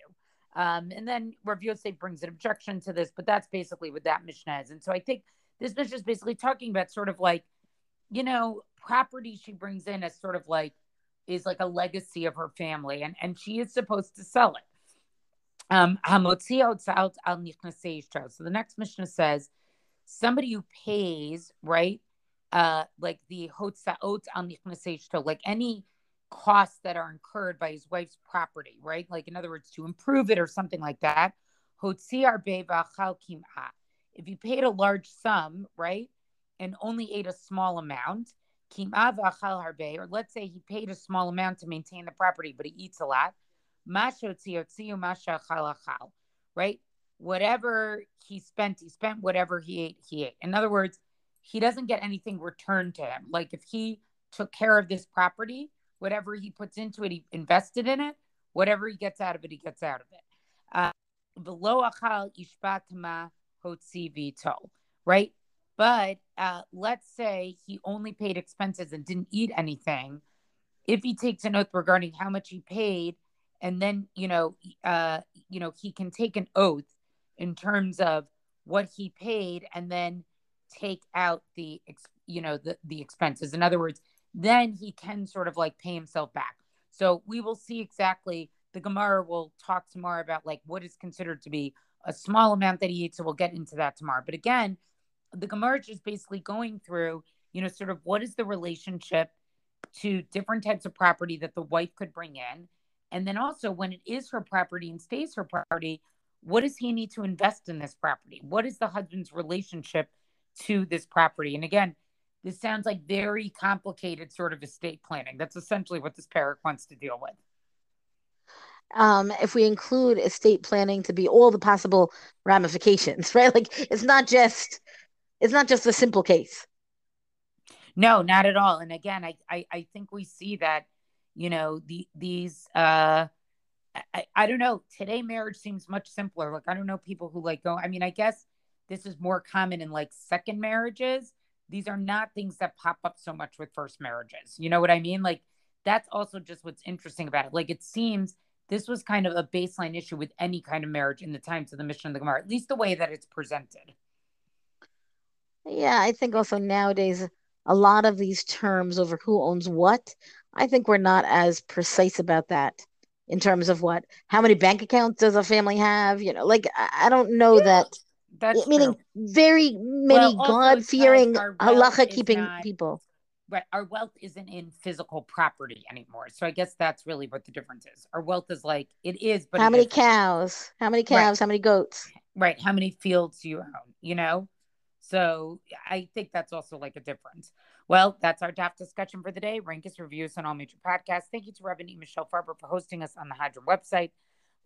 Um, 0.57 0.91
and 0.95 1.07
then 1.07 1.35
Rav 1.45 1.63
Yosef 1.63 1.99
brings 1.99 2.23
an 2.23 2.31
objection 2.31 2.81
to 2.81 2.93
this, 2.93 3.13
but 3.15 3.27
that's 3.27 3.47
basically 3.47 3.91
what 3.91 4.05
that 4.05 4.25
Mishnah 4.25 4.61
is. 4.61 4.71
And 4.71 4.83
so 4.83 4.91
I 4.91 4.99
think 4.99 5.23
this 5.61 5.77
Mishnah 5.77 5.97
is 5.97 6.03
basically 6.03 6.35
talking 6.35 6.71
about 6.71 6.91
sort 6.91 7.09
of 7.09 7.21
like, 7.21 7.45
you 8.11 8.25
know, 8.25 8.63
property 8.81 9.39
she 9.41 9.53
brings 9.53 9.87
in 9.87 10.03
as 10.03 10.19
sort 10.19 10.35
of 10.35 10.49
like 10.49 10.73
is 11.29 11.47
like 11.47 11.59
a 11.61 11.67
legacy 11.67 12.25
of 12.25 12.35
her 12.35 12.51
family, 12.57 13.03
and 13.03 13.15
and 13.23 13.39
she 13.39 13.61
is 13.61 13.73
supposed 13.73 14.17
to 14.17 14.25
sell 14.25 14.57
it. 14.57 14.63
Um, 15.71 15.99
so 16.05 16.35
the 18.45 18.51
next 18.51 18.79
Mishnah 18.79 19.07
says 19.07 19.51
somebody 20.07 20.53
who 20.53 20.65
pays 20.85 21.53
right, 21.63 22.01
uh, 22.53 22.85
like 22.99 23.21
the 23.29 23.51
hotzaot 23.57 24.25
al 24.35 24.49
like 25.25 25.41
any 25.45 25.85
costs 26.31 26.81
that 26.85 26.97
are 26.97 27.11
incurred 27.11 27.59
by 27.59 27.73
his 27.73 27.87
wife's 27.91 28.17
property, 28.29 28.79
right? 28.83 29.07
Like, 29.11 29.29
in 29.29 29.37
other 29.37 29.51
words, 29.51 29.71
to 29.73 29.85
improve 29.85 30.31
it 30.31 30.39
or 30.39 30.47
something 30.47 30.81
like 30.81 31.01
that. 31.01 31.35
If 31.83 32.13
you 34.29 34.37
paid 34.37 34.65
a 34.65 34.71
large 34.71 35.09
sum, 35.09 35.67
right, 35.77 36.11
and 36.59 36.75
only 36.81 37.13
ate 37.13 37.27
a 37.27 37.33
small 37.33 37.79
amount, 37.79 38.33
or 39.99 40.07
let's 40.11 40.33
say 40.33 40.47
he 40.47 40.61
paid 40.69 40.91
a 40.91 40.95
small 40.95 41.29
amount 41.29 41.59
to 41.61 41.67
maintain 41.67 42.05
the 42.05 42.13
property, 42.13 42.55
but 42.57 42.67
he 42.67 42.73
eats 42.77 43.01
a 43.01 43.07
lot, 43.07 43.35
right? 46.55 46.81
Whatever 47.19 48.05
he 48.27 48.41
spent, 48.41 48.81
he 48.81 48.89
spent. 48.89 49.21
Whatever 49.23 49.61
he 49.61 49.81
ate, 49.81 49.99
he 50.09 50.25
ate. 50.25 50.37
In 50.41 50.55
other 50.55 50.71
words, 50.71 50.99
he 51.41 51.61
doesn't 51.61 51.87
get 51.87 52.03
anything 52.03 52.39
returned 52.39 52.95
to 52.97 53.03
him. 53.03 53.27
Like 53.31 53.53
if 53.53 53.63
he 53.65 54.01
took 54.33 54.53
care 54.53 54.79
of 54.79 54.89
this 54.89 55.07
property, 55.07 55.71
Whatever 55.99 56.35
he 56.35 56.51
puts 56.51 56.79
into 56.79 57.05
it, 57.05 57.13
he 57.13 57.25
invested 57.33 57.89
in 57.89 58.01
it. 58.01 58.17
Whatever 58.53 58.89
he 58.89 58.97
gets 58.97 59.21
out 59.21 59.37
of 59.37 59.45
it, 59.45 59.51
he 59.51 59.59
gets 59.59 59.83
out 59.83 60.01
of 60.01 60.07
it. 60.13 60.21
Uh, 60.73 60.91
below 61.43 61.81
vito, 64.09 64.55
right? 65.05 65.33
But 65.79 66.19
uh, 66.37 66.63
let's 66.73 67.07
say 67.17 67.57
he 67.65 67.79
only 67.85 68.13
paid 68.13 68.37
expenses 68.37 68.93
and 68.93 69.05
didn't 69.05 69.29
eat 69.31 69.53
anything. 69.57 70.21
If 70.87 71.03
he 71.05 71.15
takes 71.15 71.45
an 71.45 71.55
oath 71.55 71.69
regarding 71.73 72.13
how 72.13 72.29
much 72.29 72.49
he 72.49 72.61
paid, 72.61 73.15
and 73.63 73.81
then 73.81 74.09
you 74.15 74.29
know, 74.29 74.57
uh, 74.85 75.21
you 75.49 75.61
know, 75.61 75.73
he 75.81 75.93
can 75.93 76.11
take 76.11 76.37
an 76.37 76.49
oath 76.57 76.97
in 77.39 77.55
terms 77.55 78.01
of 78.01 78.27
what 78.65 78.89
he 78.97 79.15
paid, 79.19 79.67
and 79.73 79.91
then 79.91 80.25
take 80.69 81.03
out 81.15 81.43
the, 81.55 81.81
you 82.27 82.41
know, 82.43 82.59
the 82.59 82.77
the 82.85 83.01
expenses. 83.01 83.55
In 83.55 83.63
other 83.63 83.79
words, 83.79 84.01
then 84.35 84.73
he 84.73 84.91
can 84.93 85.27
sort 85.27 85.47
of 85.47 85.57
like 85.57 85.79
pay 85.79 85.95
himself 85.95 86.33
back. 86.33 86.57
So 86.91 87.23
we 87.25 87.41
will 87.41 87.55
see 87.55 87.81
exactly. 87.81 88.51
The 88.75 88.81
Gemara 88.81 89.23
will 89.23 89.53
talk 89.65 89.89
tomorrow 89.89 90.21
about 90.21 90.45
like 90.45 90.61
what 90.67 90.83
is 90.83 90.97
considered 90.97 91.43
to 91.43 91.51
be 91.51 91.75
a 92.05 92.13
small 92.13 92.53
amount 92.53 92.81
that 92.81 92.91
he 92.91 93.05
eats. 93.05 93.17
So 93.17 93.25
we'll 93.25 93.35
get 93.35 93.55
into 93.55 93.77
that 93.77 93.97
tomorrow. 93.97 94.23
But 94.25 94.35
again, 94.35 94.77
the 95.33 95.47
Gemara 95.47 95.81
is 95.89 96.01
basically 96.01 96.41
going 96.41 96.81
through, 96.85 97.23
you 97.53 97.63
know, 97.63 97.69
sort 97.69 97.91
of 97.91 98.01
what 98.05 98.23
is 98.23 98.35
the 98.35 98.45
relationship 98.45 99.31
to 100.01 100.23
different 100.23 100.65
types 100.65 100.87
of 100.87 100.95
property 100.95 101.37
that 101.39 101.55
the 101.55 101.63
wife 101.63 101.95
could 101.97 102.13
bring 102.13 102.37
in. 102.37 102.69
And 103.11 103.27
then 103.27 103.39
also 103.39 103.71
when 103.71 103.93
it 103.93 104.01
is 104.07 104.31
her 104.31 104.41
property 104.41 104.91
and 104.91 105.01
stays 105.01 105.35
her 105.37 105.45
property, 105.45 106.03
what 106.43 106.61
does 106.61 106.77
he 106.77 106.93
need 106.93 107.11
to 107.13 107.23
invest 107.23 107.69
in 107.69 107.79
this 107.79 107.95
property? 107.95 108.41
What 108.43 108.67
is 108.67 108.79
the 108.79 108.89
husband's 108.89 109.33
relationship 109.33 110.09
to 110.61 110.85
this 110.85 111.07
property? 111.07 111.55
And 111.55 111.65
again, 111.65 111.97
this 112.45 112.61
sounds 112.61 112.87
like 112.87 113.07
very 113.07 113.51
complicated 113.51 114.33
sort 114.33 114.53
of 114.53 114.63
estate 114.63 115.01
planning. 115.07 115.37
That's 115.39 115.57
essentially 115.57 116.01
what 116.01 116.15
this 116.15 116.27
perek 116.27 116.57
wants 116.65 116.87
to 116.87 116.97
deal 116.97 117.19
with. 117.21 117.35
Um, 118.95 119.33
if 119.43 119.55
we 119.55 119.65
include 119.65 120.19
estate 120.19 120.63
planning 120.63 121.03
to 121.05 121.13
be 121.13 121.29
all 121.29 121.51
the 121.51 121.59
possible 121.59 122.13
ramifications, 122.45 123.35
right? 123.35 123.55
Like 123.55 123.69
it's 123.91 124.03
not 124.03 124.27
just 124.27 124.81
it's 125.41 125.53
not 125.53 125.69
just 125.69 125.87
a 125.87 125.93
simple 125.93 126.23
case. 126.23 126.67
No, 127.97 128.23
not 128.23 128.47
at 128.47 128.57
all. 128.57 128.79
And 128.79 128.93
again, 128.93 129.25
I 129.25 129.35
I, 129.49 129.67
I 129.73 129.87
think 129.93 130.13
we 130.13 130.25
see 130.25 130.57
that, 130.57 130.87
you 131.35 131.51
know, 131.51 131.81
the 131.85 132.07
these 132.15 132.69
uh 132.75 133.27
I, 134.15 134.27
I 134.37 134.47
don't 134.47 134.59
know. 134.59 134.83
Today 134.97 135.23
marriage 135.23 135.57
seems 135.57 135.89
much 135.89 136.09
simpler. 136.09 136.53
Like 136.53 136.69
I 136.69 136.75
don't 136.75 136.87
know 136.87 136.99
people 136.99 137.29
who 137.29 137.43
like 137.43 137.63
go. 137.63 137.77
I 137.77 137.89
mean, 137.89 138.03
I 138.03 138.11
guess 138.11 138.47
this 138.89 139.07
is 139.07 139.17
more 139.19 139.41
common 139.41 139.81
in 139.81 139.91
like 139.91 140.11
second 140.13 140.61
marriages, 140.61 141.33
these 141.69 141.89
are 141.89 141.97
not 141.97 142.33
things 142.35 142.57
that 142.59 142.77
pop 142.77 142.99
up 143.05 143.17
so 143.19 143.33
much 143.33 143.59
with 143.59 143.73
first 143.75 144.01
marriages. 144.01 144.57
You 144.59 144.71
know 144.71 144.81
what 144.81 144.91
I 144.91 145.01
mean? 145.01 145.23
Like 145.23 145.43
that's 145.85 146.09
also 146.11 146.39
just 146.39 146.65
what's 146.65 146.83
interesting 146.87 147.29
about 147.29 147.47
it. 147.47 147.55
Like 147.55 147.71
it 147.71 147.83
seems 147.83 148.37
this 148.69 148.89
was 148.89 149.03
kind 149.03 149.27
of 149.27 149.35
a 149.35 149.45
baseline 149.45 149.97
issue 149.97 150.17
with 150.17 150.33
any 150.39 150.61
kind 150.61 150.85
of 150.85 150.91
marriage 150.91 151.23
in 151.23 151.33
the 151.33 151.39
times 151.39 151.73
of 151.73 151.79
the 151.79 151.85
Mishnah 151.85 152.11
of 152.11 152.15
the 152.15 152.21
Gemara, 152.21 152.41
at 152.41 152.49
least 152.49 152.69
the 152.69 152.77
way 152.77 152.95
that 152.95 153.13
it's 153.13 153.27
presented. 153.27 153.95
Yeah, 155.69 155.99
I 156.01 156.13
think 156.13 156.35
also 156.35 156.59
nowadays 156.59 157.29
a 157.67 157.75
lot 157.75 158.05
of 158.05 158.17
these 158.17 158.45
terms 158.45 158.99
over 158.99 159.19
who 159.23 159.43
owns 159.43 159.69
what, 159.69 160.15
I 160.55 160.67
think 160.67 160.89
we're 160.89 160.99
not 160.99 161.25
as 161.27 161.61
precise 161.61 162.19
about 162.19 162.49
that 162.49 162.81
in 163.29 163.41
terms 163.41 163.69
of 163.69 163.83
what 163.83 164.05
how 164.27 164.41
many 164.41 164.55
bank 164.55 164.83
accounts 164.83 165.21
does 165.21 165.37
a 165.37 165.45
family 165.45 165.77
have 165.77 166.23
you 166.23 166.33
know 166.33 166.47
like 166.47 166.67
i, 166.77 167.09
don't 167.09 167.37
know 167.37 167.59
yeah. 167.59 167.65
that 167.65 167.87
that's 168.39 168.67
meaning 168.67 168.95
true. 168.95 169.27
very 169.35 169.77
many 169.79 170.37
well, 170.37 170.47
God 170.47 170.85
fearing 170.85 171.35
halacha 171.35 172.09
keeping 172.09 172.39
not, 172.39 172.63
people. 172.63 173.03
right, 173.51 173.65
our 173.73 173.85
wealth 173.85 174.13
isn't 174.21 174.49
in 174.49 174.71
physical 174.71 175.23
property 175.23 175.83
anymore. 175.91 176.29
So 176.33 176.47
I 176.47 176.53
guess 176.53 176.75
that's 176.79 177.05
really 177.05 177.27
what 177.27 177.45
the 177.45 177.53
difference 177.53 177.87
is. 177.93 178.07
Our 178.13 178.21
wealth 178.21 178.47
is 178.51 178.63
like 178.63 178.89
it 179.03 179.21
is, 179.21 179.49
but 179.51 179.61
how 179.61 179.71
many 179.71 179.87
cows? 179.87 180.71
How 180.79 180.89
many 180.89 181.03
cows? 181.03 181.17
Right. 181.17 181.39
How 181.39 181.47
many 181.47 181.59
goats? 181.59 182.09
Right. 182.37 182.61
How 182.61 182.73
many 182.73 182.91
fields 182.91 183.41
do 183.41 183.49
you 183.49 183.59
own? 183.59 183.95
You 184.03 184.15
know? 184.15 184.49
So 185.09 185.61
I 185.89 186.09
think 186.15 186.31
that's 186.33 186.53
also 186.53 186.77
like 186.79 186.97
a 186.97 187.01
difference. 187.01 187.53
Well, 187.89 188.19
that's 188.21 188.43
our 188.43 188.53
DAF 188.53 188.77
discussion 188.77 189.23
for 189.23 189.33
the 189.33 189.41
day. 189.41 189.61
Rank 189.61 189.87
us, 189.87 189.99
reviews 189.99 190.37
on 190.37 190.45
all 190.45 190.55
major 190.55 190.77
podcasts. 190.87 191.29
Thank 191.33 191.47
you 191.47 191.53
to 191.55 191.63
Rabbanit 191.63 191.99
Michelle 191.99 192.29
Farber 192.31 192.59
for 192.59 192.67
hosting 192.67 193.03
us 193.03 193.17
on 193.17 193.31
the 193.31 193.35
Hadran 193.35 193.65
website. 193.67 194.11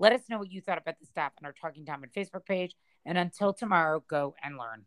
Let 0.01 0.13
us 0.13 0.23
know 0.29 0.39
what 0.39 0.51
you 0.51 0.61
thought 0.61 0.79
about 0.79 0.97
the 0.99 1.07
daf 1.17 1.31
on 1.39 1.45
our 1.45 1.53
Talking 1.53 1.85
Talmud 1.85 2.13
Facebook 2.13 2.45
page. 2.45 2.75
And 3.07 3.17
until 3.17 3.53
tomorrow, 3.53 4.03
go 4.09 4.35
and 4.43 4.59
learn. 4.59 4.87